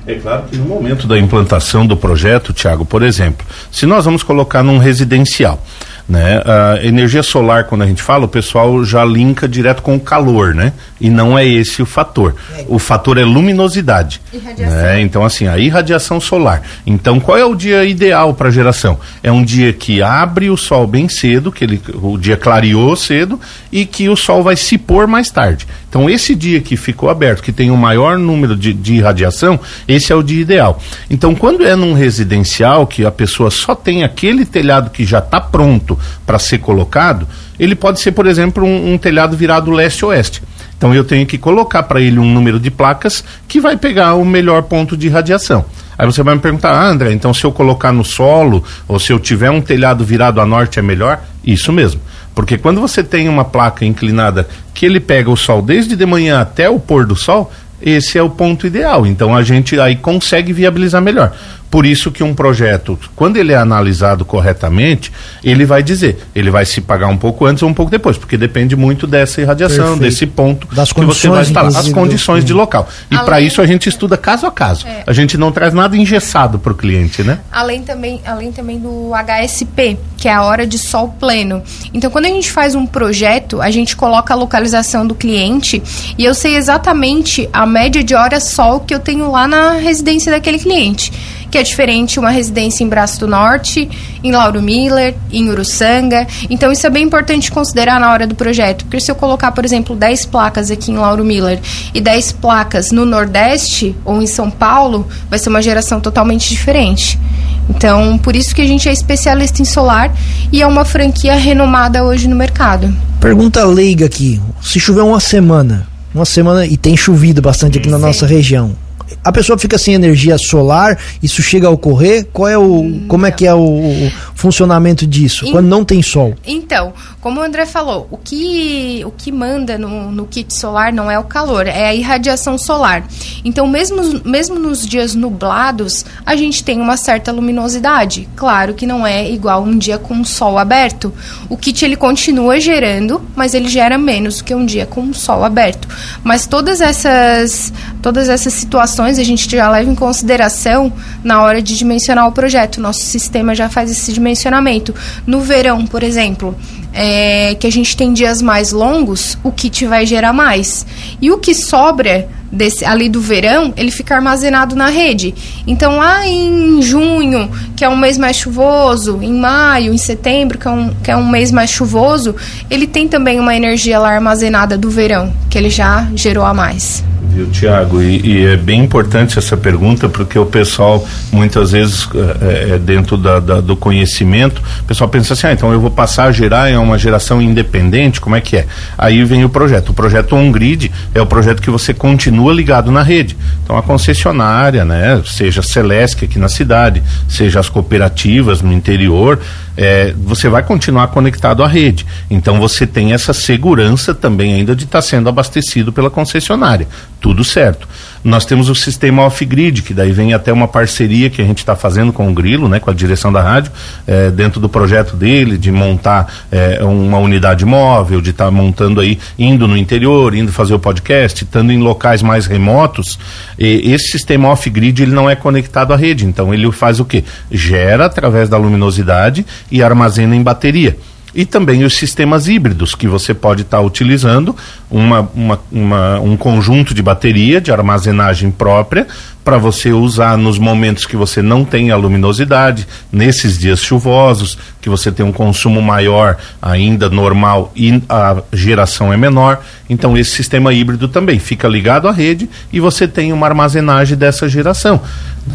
É 0.07 0.15
claro 0.15 0.45
que 0.51 0.57
no 0.57 0.65
momento 0.65 1.07
da 1.07 1.19
implantação 1.19 1.87
do 1.87 1.95
projeto, 1.95 2.53
Tiago, 2.53 2.85
por 2.85 3.03
exemplo, 3.03 3.47
se 3.71 3.85
nós 3.85 4.07
vamos 4.07 4.23
colocar 4.23 4.63
num 4.63 4.79
residencial, 4.79 5.63
né? 6.09 6.43
A 6.45 6.85
energia 6.85 7.23
solar, 7.23 7.65
quando 7.65 7.83
a 7.83 7.87
gente 7.87 8.03
fala, 8.03 8.25
o 8.25 8.29
pessoal 8.29 8.83
já 8.83 9.05
linka 9.05 9.47
direto 9.47 9.83
com 9.83 9.95
o 9.95 10.01
calor, 10.01 10.55
né? 10.55 10.73
E 10.99 11.11
não 11.11 11.39
é 11.39 11.47
esse 11.47 11.83
o 11.83 11.87
fator. 11.87 12.35
O 12.67 12.79
fator 12.79 13.19
é 13.19 13.25
luminosidade. 13.25 14.21
Né? 14.59 15.03
Então, 15.03 15.23
assim, 15.23 15.47
a 15.47 15.59
irradiação 15.59 16.19
solar. 16.19 16.63
Então, 16.87 17.21
qual 17.21 17.37
é 17.37 17.45
o 17.45 17.55
dia 17.55 17.85
ideal 17.85 18.33
para 18.33 18.51
geração? 18.51 18.99
É 19.23 19.31
um 19.31 19.45
dia 19.45 19.73
que 19.73 20.03
abre 20.03 20.49
o 20.49 20.57
sol 20.57 20.87
bem 20.87 21.09
cedo, 21.09 21.53
que 21.53 21.65
ele, 21.65 21.81
o 22.01 22.17
dia 22.17 22.39
clareou 22.39 22.97
cedo, 22.97 23.39
e 23.71 23.85
que 23.85 24.09
o 24.09 24.17
sol 24.17 24.43
vai 24.43 24.57
se 24.57 24.79
pôr 24.79 25.07
mais 25.07 25.31
tarde. 25.31 25.67
Então, 25.89 26.09
esse 26.09 26.35
dia 26.35 26.61
que 26.61 26.77
ficou 26.77 27.09
aberto, 27.09 27.43
que 27.43 27.53
tem 27.53 27.71
o 27.71 27.77
maior 27.77 28.19
número 28.19 28.55
de, 28.55 28.75
de 28.75 28.95
irradiação, 28.95 29.59
esse 29.87 30.13
é 30.13 30.15
o 30.15 30.23
dia 30.23 30.43
ideal. 30.43 30.81
Então, 31.09 31.35
quando 31.35 31.67
é 31.67 31.75
num 31.75 31.95
residencial, 31.95 32.87
que 32.87 33.07
a 33.07 33.11
pessoa 33.11 33.51
só 33.51 33.75
tem 33.75 34.05
aquele 34.05 34.45
telhado 34.45 34.91
que 34.91 35.05
já 35.05 35.19
está 35.19 35.41
pronto 35.41 35.99
para 36.27 36.39
ser 36.39 36.59
colocado, 36.59 37.27
ele 37.59 37.75
pode 37.75 38.01
ser, 38.01 38.13
por 38.13 38.27
exemplo, 38.27 38.65
um, 38.65 38.93
um 38.93 38.99
telhado 38.99 39.37
virado 39.37 39.71
leste-oeste. 39.71 40.43
Então, 40.77 40.95
eu 40.95 41.03
tenho 41.03 41.27
que 41.27 41.39
colocar 41.39 41.83
para 41.85 42.01
ele 42.01 42.19
um 42.19 42.31
número 42.31 42.61
de 42.61 42.71
placas 42.71 43.25
que 43.49 43.61
vai 43.61 43.77
pegar 43.77 44.15
o 44.15 44.25
melhor 44.25 44.65
ponto 44.65 44.97
de 44.97 45.09
radiação. 45.09 45.65
Aí 45.99 46.07
você 46.07 46.23
vai 46.23 46.37
me 46.37 46.41
perguntar, 46.41 46.71
ah, 46.71 46.87
André, 46.87 47.13
então 47.13 47.35
se 47.35 47.43
eu 47.45 47.51
colocar 47.51 47.93
no 47.93 48.05
solo, 48.05 48.63
ou 48.87 49.01
se 49.01 49.13
eu 49.13 49.19
tiver 49.19 49.51
um 49.51 49.61
telhado 49.61 50.05
virado 50.05 50.41
a 50.41 50.47
norte 50.47 50.79
é 50.79 50.83
melhor? 50.83 51.21
Isso 51.45 51.73
mesmo. 51.73 52.01
Porque 52.39 52.57
quando 52.57 52.81
você 52.81 53.03
tem 53.03 53.29
uma 53.29 53.45
placa 53.45 53.85
inclinada 53.85 54.49
que 54.73 54.87
ele 54.87 55.01
pega 55.01 55.29
o 55.29 55.37
sol 55.37 55.61
desde 55.61 55.97
de 55.97 56.07
manhã 56.07 56.41
até 56.41 56.71
o 56.71 56.79
pôr 56.79 57.05
do 57.05 57.17
sol, 57.17 57.53
esse 57.81 58.19
é 58.19 58.23
o 58.23 58.31
ponto 58.31 58.67
ideal. 58.67 59.07
Então 59.07 59.35
a 59.35 59.43
gente 59.43 59.79
aí 59.79 59.97
consegue 59.97 60.53
viabilizar 60.53 61.03
melhor. 61.03 61.33
Por 61.71 61.85
isso 61.85 62.11
que 62.11 62.23
um 62.23 62.35
projeto, 62.35 62.99
quando 63.15 63.37
ele 63.37 63.53
é 63.53 63.57
analisado 63.57 64.25
corretamente, 64.25 65.13
ele 65.45 65.67
vai 65.67 65.83
dizer, 65.83 66.19
ele 66.35 66.51
vai 66.51 66.65
se 66.65 66.81
pagar 66.81 67.09
um 67.09 67.17
pouco 67.17 67.45
antes 67.45 67.63
ou 67.63 67.69
um 67.69 67.75
pouco 67.75 67.91
depois, 67.91 68.17
porque 68.17 68.39
depende 68.39 68.75
muito 68.75 69.07
dessa 69.07 69.43
irradiação, 69.43 69.99
Perfeito. 69.99 70.01
desse 70.01 70.27
ponto 70.27 70.75
das 70.75 70.93
que 70.93 71.05
você 71.05 71.29
vai 71.29 71.43
instalar, 71.43 71.77
as 71.77 71.89
condições 71.91 72.45
de 72.45 72.55
local. 72.55 72.89
E 73.11 73.19
para 73.19 73.41
isso 73.41 73.61
a 73.61 73.67
gente 73.67 73.89
estuda 73.89 74.17
caso 74.17 74.47
a 74.47 74.51
caso. 74.51 74.87
É. 74.87 75.03
A 75.07 75.13
gente 75.13 75.37
não 75.37 75.53
traz 75.53 75.75
nada 75.75 75.97
engessado 75.97 76.59
para 76.59 76.73
o 76.73 76.75
cliente, 76.75 77.23
né? 77.23 77.41
Além 77.53 77.83
também, 77.83 78.21
além 78.25 78.51
também 78.51 78.79
do 78.79 79.13
HSP, 79.13 79.99
que 80.17 80.27
é 80.27 80.33
a 80.33 80.43
hora 80.43 80.67
de 80.67 80.79
sol 80.79 81.15
pleno. 81.21 81.63
Então, 81.93 82.11
quando 82.11 82.25
a 82.25 82.29
gente 82.29 82.51
faz 82.51 82.75
um 82.75 82.87
projeto, 82.87 83.61
a 83.61 83.71
gente 83.71 83.95
coloca 83.95 84.33
a 84.33 84.37
localização 84.37 85.07
do 85.07 85.15
cliente 85.15 85.83
e 86.17 86.25
eu 86.25 86.35
sei 86.35 86.57
exatamente 86.57 87.49
a 87.53 87.67
média 87.69 88.03
de 88.03 88.15
horas 88.15 88.45
sol 88.45 88.81
que 88.81 88.95
eu 88.95 88.99
tenho 88.99 89.31
lá 89.31 89.47
na 89.47 89.73
residência 89.73 90.33
daquele 90.33 90.59
cliente 90.59 91.13
que 91.51 91.59
é 91.59 91.63
diferente 91.63 92.19
uma 92.19 92.31
residência 92.31 92.85
em 92.85 92.89
Braço 92.89 93.21
do 93.21 93.27
Norte, 93.27 93.89
em 94.23 94.33
Lauro 94.33 94.61
Miller, 94.61 95.15
em 95.33 95.49
Uruçanga. 95.49 96.27
Então 96.51 96.71
isso 96.71 96.87
é 96.87 96.91
bem 96.91 97.05
importante 97.05 97.51
considerar 97.51 97.99
na 97.99 98.13
hora 98.13 98.27
do 98.27 98.35
projeto, 98.35 98.85
porque 98.85 99.01
se 99.01 99.11
eu 99.11 99.15
colocar, 99.15 99.53
por 99.53 99.65
exemplo, 99.65 99.97
10 99.97 100.27
placas 100.27 100.71
aqui 100.71 100.91
em 100.91 100.97
Lauro 100.97 101.25
Miller 101.25 101.61
e 101.95 102.01
10 102.01 102.33
placas 102.33 102.91
no 102.91 103.05
Nordeste 103.05 103.97
ou 104.05 104.21
em 104.21 104.27
São 104.27 104.51
Paulo, 104.51 105.09
vai 105.31 105.39
ser 105.39 105.49
uma 105.49 105.63
geração 105.63 106.01
totalmente 106.01 106.51
diferente. 106.51 107.19
Então, 107.71 108.17
por 108.19 108.35
isso 108.35 108.55
que 108.55 108.63
a 108.63 108.67
gente 108.67 108.89
é 108.89 108.93
especialista 108.93 109.61
em 109.61 109.65
solar 109.65 110.11
e 110.51 110.63
é 110.63 110.67
uma 110.67 110.85
franquia 110.85 111.35
renomada 111.35 112.03
hoje 112.03 112.27
no 112.27 112.35
mercado. 112.35 112.95
Pergunta 113.21 113.65
leiga 113.65 114.07
aqui. 114.07 114.41
Se 114.63 114.81
chover 114.81 115.03
uma 115.03 115.21
semana, 115.21 115.87
uma 116.15 116.25
semana 116.25 116.67
e 116.67 116.77
tem 116.77 116.97
chovido 116.97 117.43
bastante 117.43 117.79
aqui 117.79 117.89
na 117.89 117.99
nossa 117.99 118.27
região, 118.27 118.75
a 119.25 119.33
pessoa 119.33 119.59
fica 119.59 119.79
sem 119.79 119.95
energia 119.95 120.37
solar, 120.39 120.99
isso 121.23 121.43
chega 121.43 121.67
a 121.67 121.71
ocorrer? 121.71 122.27
Qual 122.33 122.49
é 122.49 122.59
o, 122.59 123.01
como 123.09 123.27
é 123.27 123.31
que 123.31 123.47
é 123.47 123.55
o, 123.55 123.61
o 123.61 124.13
funcionamento 124.35 125.07
disso, 125.07 125.51
quando 125.51 125.67
não 125.67 125.85
tem 125.85 126.03
sol? 126.03 126.35
Então, 126.47 126.93
como 127.21 127.41
o 127.41 127.43
André 127.43 127.67
falou, 127.67 128.07
o 128.11 128.17
que, 128.17 129.03
o 129.05 129.11
que 129.11 129.33
manda 129.33 129.79
no, 129.79 130.11
no 130.11 130.27
kit 130.27 130.55
solar 130.55 130.93
não 130.93 131.11
é 131.11 131.19
o 131.19 131.25
calor, 131.25 131.67
é 131.67 131.87
a 131.89 131.95
irradiação 131.95 132.57
solar. 132.59 133.07
Então, 133.45 133.67
mesmo, 133.67 134.21
mesmo 134.25 134.59
nos 134.59 134.87
dias 134.87 135.15
nublados, 135.15 136.05
a 136.25 136.37
gente 136.37 136.63
tem 136.63 136.81
uma 136.81 136.97
certa 136.97 137.33
luminosidade. 137.33 138.29
Claro 138.37 138.75
que 138.75 138.87
não 138.87 139.07
é 139.07 139.31
igual 139.31 139.63
um 139.63 139.77
dia 139.77 139.99
com 139.99 140.21
o 140.21 140.25
sol 140.25 140.59
aberto. 140.59 141.13
O 141.49 141.57
kit 141.57 141.85
ele 141.85 141.97
continua 141.97 142.61
gerando, 142.61 143.21
mas 143.35 143.55
ele 143.55 143.69
gera 143.69 143.99
menos 143.99 144.39
do 144.39 144.45
que 144.45 144.55
um 144.55 144.65
dia 144.65 144.87
com 144.87 145.03
o 145.03 145.15
sol 145.15 145.45
aberto. 145.45 145.89
Mas 146.23 146.47
todas 146.47 146.81
essas, 146.81 147.73
todas 148.03 148.29
essas 148.29 148.53
situações 148.53 148.98
a 149.05 149.25
gente 149.25 149.49
já 149.51 149.71
leva 149.71 149.91
em 149.91 149.95
consideração 149.95 150.93
na 151.23 151.43
hora 151.43 151.63
de 151.63 151.77
dimensionar 151.77 152.27
o 152.27 152.33
projeto. 152.33 152.81
Nosso 152.81 153.01
sistema 153.01 153.55
já 153.55 153.69
faz 153.69 153.91
esse 153.91 154.13
dimensionamento. 154.13 154.95
No 155.27 155.41
verão, 155.41 155.87
por 155.87 156.03
exemplo, 156.03 156.57
é, 156.93 157.55
que 157.55 157.67
a 157.67 157.71
gente 157.71 157.97
tem 157.97 158.13
dias 158.13 158.43
mais 158.43 158.73
longos, 158.73 159.39
o 159.43 159.53
kit 159.53 159.87
vai 159.87 160.07
gerar 160.07 160.33
mais. 160.33 160.87
E 161.21 161.31
o 161.31 161.39
que 161.39 161.55
sobra 161.55 162.29
desse, 162.51 162.85
ali 162.85 163.09
do 163.09 163.21
verão, 163.21 163.73
ele 163.77 163.91
fica 163.91 164.15
armazenado 164.15 164.75
na 164.75 164.89
rede. 164.89 165.35
Então, 165.67 165.97
lá 165.97 166.27
em 166.27 166.81
junho, 166.83 167.51
que 167.77 167.85
é 167.85 167.89
um 167.89 167.97
mês 167.97 168.19
mais 168.19 168.37
chuvoso, 168.37 169.21
em 169.23 169.33
maio, 169.33 169.93
em 169.93 169.99
setembro, 169.99 170.59
que 170.59 170.67
é 170.67 170.71
um, 170.71 170.95
que 171.03 171.11
é 171.11 171.17
um 171.17 171.29
mês 171.29 171.53
mais 171.53 171.71
chuvoso, 171.71 172.35
ele 172.71 172.87
tem 172.87 173.07
também 173.07 173.39
uma 173.39 173.55
energia 173.55 173.99
lá 173.99 174.11
armazenada 174.11 174.77
do 174.77 174.91
verão, 174.91 175.33
que 175.49 175.59
ele 175.59 175.71
já 175.71 176.09
gerou 176.15 176.45
a 176.45 176.55
mais 176.55 177.05
viu, 177.39 177.47
Tiago? 177.51 178.03
E, 178.03 178.21
e, 178.25 178.47
é 178.47 178.57
bem 178.57 178.81
importante 178.81 179.39
essa 179.39 179.57
pergunta, 179.57 180.09
porque 180.09 180.39
o 180.39 180.47
pessoal, 180.47 181.07
muitas 181.31 181.71
vezes, 181.73 182.09
é, 182.41 182.75
é 182.75 182.79
dentro 182.79 183.17
da, 183.17 183.39
da, 183.39 183.61
do 183.61 183.77
conhecimento, 183.77 184.61
o 184.81 184.85
pessoal 184.85 185.09
pensa 185.09 185.35
assim, 185.35 185.47
ah, 185.47 185.53
então 185.53 185.73
eu 185.73 185.81
vou 185.81 185.91
passar 185.91 186.25
a 186.25 186.33
gerar 186.33 186.71
em 186.83 186.85
uma 186.85 186.99
geração 186.99 187.41
independente, 187.41 188.21
como 188.21 188.37
é 188.37 188.41
que 188.41 188.57
é? 188.57 188.67
Aí 188.97 189.23
vem 189.25 189.45
o 189.45 189.49
projeto. 189.49 189.91
O 189.91 189.95
projeto 189.95 190.35
OnGrid 190.35 190.91
é 191.15 191.21
o 191.21 191.27
projeto 191.27 191.63
que 191.63 191.71
você 191.71 191.93
continua 191.93 192.53
ligado 192.53 192.91
na 192.91 193.03
rede. 193.03 193.37
Então 193.63 193.77
a 193.77 193.83
concessionária, 193.83 194.85
né, 194.85 195.21
seja 195.27 195.61
a 195.61 195.63
Celesc 195.63 196.25
aqui 196.25 196.39
na 196.39 196.49
cidade, 196.49 197.03
seja 197.29 197.61
as 197.61 197.69
cooperativas 197.69 198.63
no 198.63 198.73
interior, 198.73 199.39
é, 199.79 200.13
você 200.19 200.49
vai 200.49 200.65
continuar 200.65 201.07
conectado 201.07 201.63
à 201.63 201.69
rede. 201.69 202.05
Então 202.29 202.59
você 202.59 202.85
tem 202.85 203.13
essa 203.13 203.33
segurança 203.33 204.13
também 204.13 204.55
ainda 204.55 204.75
de 204.75 204.85
estar 204.85 204.99
tá 204.99 205.03
sendo 205.03 205.29
abastecido 205.29 205.93
pela 205.93 206.11
concessionária. 206.11 206.89
Tudo 207.21 207.45
certo. 207.45 207.89
Nós 208.25 208.45
temos 208.45 208.69
o 208.69 208.75
sistema 208.75 209.23
off-grid, 209.23 209.83
que 209.83 209.95
daí 209.95 210.11
vem 210.11 210.35
até 210.35 210.53
uma 210.53 210.67
parceria 210.67 211.31
que 211.31 211.41
a 211.41 211.45
gente 211.45 211.59
está 211.59 211.77
fazendo 211.77 212.13
com 212.13 212.29
o 212.29 212.35
Grilo, 212.35 212.69
né, 212.69 212.81
com 212.81 212.91
a 212.91 212.95
direção 212.95 213.33
da 213.33 213.41
rádio, 213.41 213.71
é, 214.07 214.31
dentro 214.31 214.61
do 214.61 214.69
projeto 214.69 215.15
dele, 215.15 215.57
de 215.57 215.71
montar 215.71 216.47
é, 216.51 216.83
uma 216.83 217.19
unidade 217.19 217.65
móvel, 217.65 218.21
de 218.21 218.31
estar 218.31 218.47
tá 218.47 218.51
montando 218.51 219.01
aí, 219.01 219.19
indo 219.39 219.69
no 219.69 219.77
interior, 219.77 220.35
indo 220.35 220.53
fazer 220.53 220.75
o 220.75 220.79
podcast, 220.79 221.45
estando 221.45 221.73
em 221.73 221.79
locais 221.79 222.21
mais 222.23 222.47
remotos. 222.47 223.19
E 223.57 223.93
esse 223.93 224.11
sistema 224.11 224.49
off-grid 224.49 225.01
ele 225.01 225.13
não 225.13 225.31
é 225.31 225.37
conectado 225.37 225.93
à 225.93 225.97
rede, 225.97 226.27
então 226.27 226.53
ele 226.53 226.71
faz 226.73 226.99
o 226.99 227.05
quê? 227.05 227.23
Gera 227.51 228.07
através 228.07 228.49
da 228.49 228.57
luminosidade 228.57 229.47
e 229.71 229.83
armazena 229.83 230.35
em 230.35 230.43
bateria. 230.43 230.97
E 231.35 231.45
também 231.45 231.85
os 231.85 231.95
sistemas 231.95 232.49
híbridos 232.49 232.95
que 232.95 233.07
você 233.07 233.35
pode 233.35 233.63
estar 233.63 233.79
tá 233.79 233.83
utilizando 233.83 234.57
uma, 234.91 235.31
uma, 235.35 235.61
uma, 235.71 236.21
um 236.21 236.37
conjunto 236.37 236.95
de 236.95 237.03
bateria 237.03 237.61
de 237.61 237.71
armazenagem 237.71 238.51
própria 238.51 239.07
para 239.49 239.57
você 239.57 239.93
usar 239.93 240.37
nos 240.37 240.59
momentos 240.59 241.07
que 241.07 241.17
você 241.17 241.41
não 241.41 241.65
tem 241.65 241.91
a 241.91 241.97
luminosidade, 241.97 242.87
nesses 243.11 243.59
dias 243.59 243.81
chuvosos, 243.81 244.59
que 244.79 244.91
você 244.91 245.11
tem 245.11 245.25
um 245.25 245.33
consumo 245.33 245.81
maior 245.81 246.37
ainda 246.61 247.09
normal 247.09 247.73
e 247.75 248.03
a 248.11 248.43
geração 248.53 249.11
é 249.11 249.17
menor. 249.17 249.65
Então 249.89 250.19
esse 250.19 250.33
sistema 250.33 250.71
híbrido 250.75 251.09
também 251.09 251.39
fica 251.39 251.67
ligado 251.67 252.07
à 252.07 252.13
rede 252.13 252.47
e 252.71 252.79
você 252.79 253.09
tem 253.09 253.33
uma 253.33 253.47
armazenagem 253.47 254.19
dessa 254.19 254.47
geração. 254.47 255.01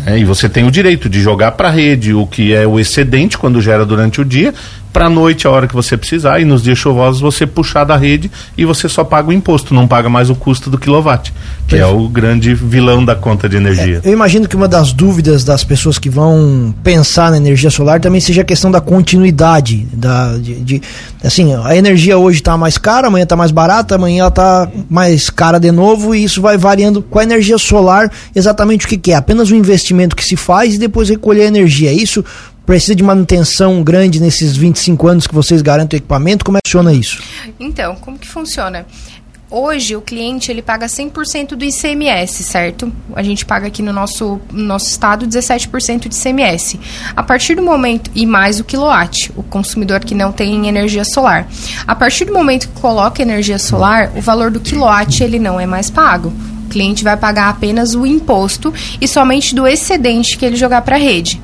Né? 0.06 0.18
E 0.18 0.26
você 0.26 0.50
tem 0.50 0.66
o 0.66 0.72
direito 0.72 1.08
de 1.08 1.22
jogar 1.22 1.52
para 1.52 1.68
a 1.68 1.72
rede 1.72 2.16
o 2.16 2.26
que 2.26 2.52
é 2.52 2.66
o 2.66 2.80
excedente 2.80 3.38
quando 3.38 3.62
gera 3.62 3.86
durante 3.86 4.20
o 4.20 4.26
dia, 4.26 4.56
para 4.94 5.08
a 5.08 5.10
noite, 5.10 5.48
a 5.48 5.50
hora 5.50 5.68
que 5.68 5.74
você 5.74 5.98
precisar, 5.98 6.40
e 6.40 6.46
nos 6.46 6.62
dias 6.62 6.78
chuvosos 6.78 7.20
você 7.20 7.48
puxar 7.48 7.84
da 7.84 7.98
rede 7.98 8.30
e 8.56 8.64
você 8.64 8.88
só 8.88 9.04
paga 9.04 9.30
o 9.30 9.34
imposto, 9.34 9.74
não 9.74 9.88
paga 9.88 10.08
mais 10.08 10.30
o 10.30 10.36
custo 10.36 10.70
do 10.70 10.78
quilowatt, 10.78 11.34
que 11.68 11.76
é 11.76 11.86
o 11.86 12.08
grande 12.08 12.54
vilão 12.54 13.04
da 13.04 13.16
conta 13.16 13.50
de 13.50 13.58
energia. 13.58 13.83
É, 13.84 14.02
eu 14.04 14.14
imagino 14.14 14.48
que 14.48 14.56
uma 14.56 14.68
das 14.68 14.94
dúvidas 14.94 15.44
das 15.44 15.64
pessoas 15.64 15.98
que 15.98 16.10
vão 16.10 16.74
pensar 16.84 17.32
na 17.32 17.38
energia 17.38 17.70
solar 17.70 18.00
também 18.00 18.22
seja 18.22 18.42
a 18.42 18.46
questão 18.46 18.72
da 18.72 18.82
continuidade, 18.82 19.88
da, 19.94 20.38
de, 20.38 20.56
de 20.62 20.82
assim, 21.24 21.54
a 21.64 21.76
energia 21.76 22.18
hoje 22.18 22.40
está 22.40 22.58
mais 22.58 22.78
cara, 22.78 23.08
amanhã 23.08 23.24
está 23.24 23.36
mais 23.36 23.52
barata, 23.52 23.96
amanhã 23.96 24.22
ela 24.22 24.30
está 24.30 24.70
mais 24.90 25.30
cara 25.30 25.60
de 25.60 25.72
novo 25.72 26.16
e 26.16 26.24
isso 26.24 26.42
vai 26.42 26.58
variando 26.58 27.02
com 27.02 27.20
a 27.20 27.24
energia 27.24 27.58
solar, 27.58 28.12
exatamente 28.36 28.86
o 28.86 28.90
que, 28.90 28.98
que 28.98 29.12
é, 29.12 29.16
apenas 29.16 29.52
um 29.52 29.56
investimento 29.56 30.16
que 30.16 30.24
se 30.24 30.36
faz 30.36 30.76
e 30.76 30.78
depois 30.78 31.10
recolher 31.10 31.44
a 31.44 31.48
energia, 31.48 31.90
é 31.90 31.94
isso 31.94 32.24
precisa 32.66 32.96
de 32.96 33.04
manutenção 33.04 33.84
grande 33.84 34.22
nesses 34.22 34.56
25 34.56 35.08
anos 35.08 35.28
que 35.28 35.36
vocês 35.36 35.62
garantem 35.62 35.98
o 35.98 36.00
equipamento? 36.00 36.46
Como 36.46 36.58
é 36.58 36.62
que 36.64 36.70
funciona 36.70 36.94
isso? 36.94 37.22
Então, 37.60 37.96
como 37.96 38.18
que 38.18 38.28
funciona? 38.28 38.86
Hoje 39.56 39.96
o 39.96 40.02
cliente 40.02 40.50
ele 40.50 40.64
paga 40.64 40.88
100% 40.88 41.50
do 41.50 41.64
ICMS, 41.64 42.44
certo? 42.44 42.92
A 43.16 43.22
gente 43.22 43.46
paga 43.46 43.68
aqui 43.68 43.84
no 43.84 43.94
nosso, 43.94 44.42
no 44.52 44.64
nosso 44.64 44.88
estado 44.88 45.28
17% 45.28 46.08
de 46.08 46.18
ICMS. 46.18 46.80
A 47.16 47.22
partir 47.22 47.54
do 47.54 47.62
momento 47.62 48.10
e 48.16 48.26
mais 48.26 48.60
o 48.60 48.64
quilowatt, 48.64 49.32
o 49.36 49.44
consumidor 49.44 50.00
que 50.00 50.16
não 50.16 50.32
tem 50.32 50.68
energia 50.68 51.06
solar. 51.06 51.48
A 51.86 51.94
partir 51.94 52.26
do 52.26 52.34
momento 52.34 52.68
que 52.68 52.82
coloca 52.82 53.22
energia 53.22 53.60
solar, 53.60 54.12
o 54.16 54.22
valor 54.22 54.50
do 54.50 54.60
quilowatt 54.60 55.24
ele 55.24 55.38
não 55.38 55.60
é 55.60 55.68
mais 55.68 55.88
pago. 55.88 56.34
O 56.66 56.70
cliente 56.70 57.04
vai 57.04 57.16
pagar 57.16 57.50
apenas 57.50 57.94
o 57.94 58.08
imposto 58.08 58.74
e 59.00 59.08
somente 59.08 59.54
do 59.54 59.68
excedente 59.68 60.36
que 60.36 60.44
ele 60.48 60.56
jogar 60.56 60.82
para 60.82 60.96
a 60.96 61.00
rede 61.00 61.40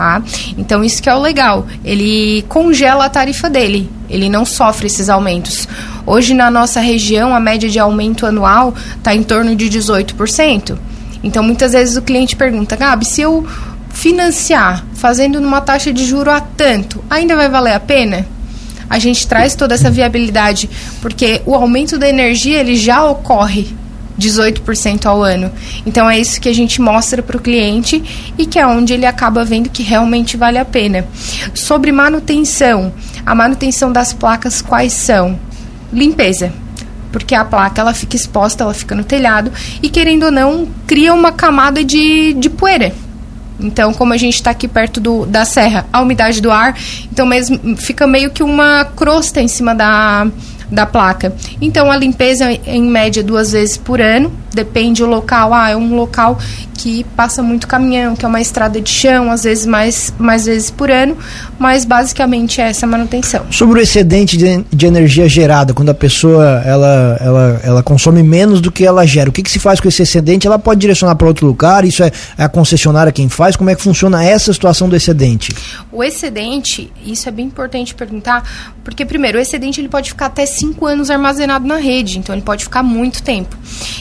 tá? 0.00 0.22
Então 0.56 0.82
isso 0.82 1.02
que 1.02 1.10
é 1.10 1.14
o 1.14 1.20
legal, 1.20 1.66
ele 1.84 2.42
congela 2.48 3.04
a 3.04 3.10
tarifa 3.10 3.50
dele, 3.50 3.90
ele 4.08 4.30
não 4.30 4.46
sofre 4.46 4.86
esses 4.86 5.10
aumentos. 5.10 5.68
Hoje 6.06 6.32
na 6.32 6.50
nossa 6.50 6.80
região 6.80 7.34
a 7.34 7.38
média 7.38 7.68
de 7.68 7.78
aumento 7.78 8.24
anual 8.24 8.74
está 8.96 9.14
em 9.14 9.22
torno 9.22 9.54
de 9.54 9.68
18%. 9.68 10.78
Então 11.22 11.42
muitas 11.42 11.72
vezes 11.72 11.98
o 11.98 12.02
cliente 12.02 12.34
pergunta, 12.34 12.76
Gabi, 12.76 13.04
se 13.04 13.20
eu 13.20 13.46
financiar 13.90 14.86
fazendo 14.94 15.38
numa 15.38 15.60
taxa 15.60 15.92
de 15.92 16.06
juro 16.06 16.30
a 16.30 16.40
tanto, 16.40 17.04
ainda 17.10 17.36
vai 17.36 17.50
valer 17.50 17.74
a 17.74 17.80
pena? 17.80 18.26
A 18.88 18.98
gente 18.98 19.26
traz 19.26 19.54
toda 19.54 19.74
essa 19.74 19.90
viabilidade 19.90 20.70
porque 21.02 21.42
o 21.44 21.54
aumento 21.54 21.98
da 21.98 22.08
energia 22.08 22.58
ele 22.58 22.74
já 22.74 23.04
ocorre 23.04 23.68
18% 24.20 25.06
ao 25.06 25.22
ano. 25.22 25.50
Então 25.86 26.08
é 26.08 26.18
isso 26.18 26.40
que 26.40 26.48
a 26.48 26.54
gente 26.54 26.80
mostra 26.80 27.22
para 27.22 27.36
o 27.36 27.40
cliente 27.40 28.32
e 28.36 28.46
que 28.46 28.58
é 28.58 28.66
onde 28.66 28.92
ele 28.92 29.06
acaba 29.06 29.44
vendo 29.44 29.70
que 29.70 29.82
realmente 29.82 30.36
vale 30.36 30.58
a 30.58 30.64
pena. 30.64 31.06
Sobre 31.54 31.90
manutenção, 31.90 32.92
a 33.24 33.34
manutenção 33.34 33.90
das 33.90 34.12
placas 34.12 34.60
quais 34.60 34.92
são? 34.92 35.38
Limpeza 35.92 36.52
porque 37.10 37.34
a 37.34 37.44
placa 37.44 37.80
ela 37.80 37.92
fica 37.92 38.14
exposta, 38.14 38.62
ela 38.62 38.72
fica 38.72 38.94
no 38.94 39.02
telhado 39.02 39.50
e 39.82 39.88
querendo 39.88 40.26
ou 40.26 40.30
não 40.30 40.68
cria 40.86 41.12
uma 41.12 41.32
camada 41.32 41.82
de, 41.82 42.34
de 42.34 42.48
poeira. 42.48 42.92
Então, 43.62 43.92
como 43.92 44.12
a 44.12 44.16
gente 44.16 44.34
está 44.34 44.50
aqui 44.50 44.66
perto 44.66 45.00
do, 45.00 45.26
da 45.26 45.44
serra, 45.44 45.86
a 45.92 46.00
umidade 46.00 46.40
do 46.40 46.50
ar, 46.50 46.76
então 47.12 47.26
mesmo 47.26 47.76
fica 47.76 48.06
meio 48.06 48.30
que 48.30 48.42
uma 48.42 48.84
crosta 48.96 49.40
em 49.40 49.48
cima 49.48 49.74
da, 49.74 50.26
da 50.70 50.86
placa. 50.86 51.34
Então 51.60 51.90
a 51.90 51.96
limpeza 51.96 52.50
em 52.52 52.82
média 52.82 53.22
duas 53.22 53.52
vezes 53.52 53.76
por 53.76 54.00
ano, 54.00 54.32
depende 54.52 55.02
do 55.02 55.08
local. 55.08 55.54
Ah, 55.54 55.70
é 55.70 55.76
um 55.76 55.94
local 55.94 56.38
que 56.82 57.04
passa 57.14 57.42
muito 57.42 57.66
caminhão, 57.66 58.16
que 58.16 58.24
é 58.24 58.28
uma 58.28 58.40
estrada 58.40 58.80
de 58.80 58.88
chão, 58.88 59.30
às 59.30 59.44
vezes 59.44 59.66
mais, 59.66 60.14
mais 60.18 60.46
vezes 60.46 60.70
por 60.70 60.90
ano, 60.90 61.14
mas 61.58 61.84
basicamente 61.84 62.58
é 62.58 62.68
essa 62.70 62.86
manutenção. 62.86 63.44
Sobre 63.50 63.80
o 63.80 63.82
excedente 63.82 64.34
de, 64.34 64.64
de 64.72 64.86
energia 64.86 65.28
gerada, 65.28 65.74
quando 65.74 65.90
a 65.90 65.94
pessoa 65.94 66.62
ela, 66.64 67.18
ela, 67.20 67.60
ela 67.62 67.82
consome 67.82 68.22
menos 68.22 68.62
do 68.62 68.72
que 68.72 68.86
ela 68.86 69.06
gera, 69.06 69.28
o 69.28 69.32
que, 69.32 69.42
que 69.42 69.50
se 69.50 69.58
faz 69.58 69.78
com 69.78 69.88
esse 69.88 70.02
excedente? 70.02 70.46
Ela 70.46 70.58
pode 70.58 70.80
direcionar 70.80 71.16
para 71.16 71.26
outro 71.26 71.46
lugar? 71.46 71.84
Isso 71.84 72.02
é, 72.02 72.10
é 72.38 72.44
a 72.44 72.48
concessionária 72.48 73.12
quem 73.12 73.28
faz? 73.28 73.56
Como 73.56 73.68
é 73.68 73.74
que 73.74 73.82
funciona 73.82 74.24
essa 74.24 74.50
situação 74.50 74.88
do 74.88 74.96
excedente? 74.96 75.54
O 75.92 76.02
excedente, 76.02 76.90
isso 77.04 77.28
é 77.28 77.32
bem 77.32 77.44
importante 77.44 77.94
perguntar, 77.94 78.42
porque 78.82 79.04
primeiro, 79.04 79.36
o 79.36 79.40
excedente 79.40 79.82
ele 79.82 79.88
pode 79.88 80.08
ficar 80.08 80.26
até 80.26 80.46
5 80.46 80.86
anos 80.86 81.10
armazenado 81.10 81.66
na 81.66 81.76
rede, 81.76 82.18
então 82.18 82.34
ele 82.34 82.42
pode 82.42 82.64
ficar 82.64 82.82
muito 82.82 83.22
tempo. 83.22 83.54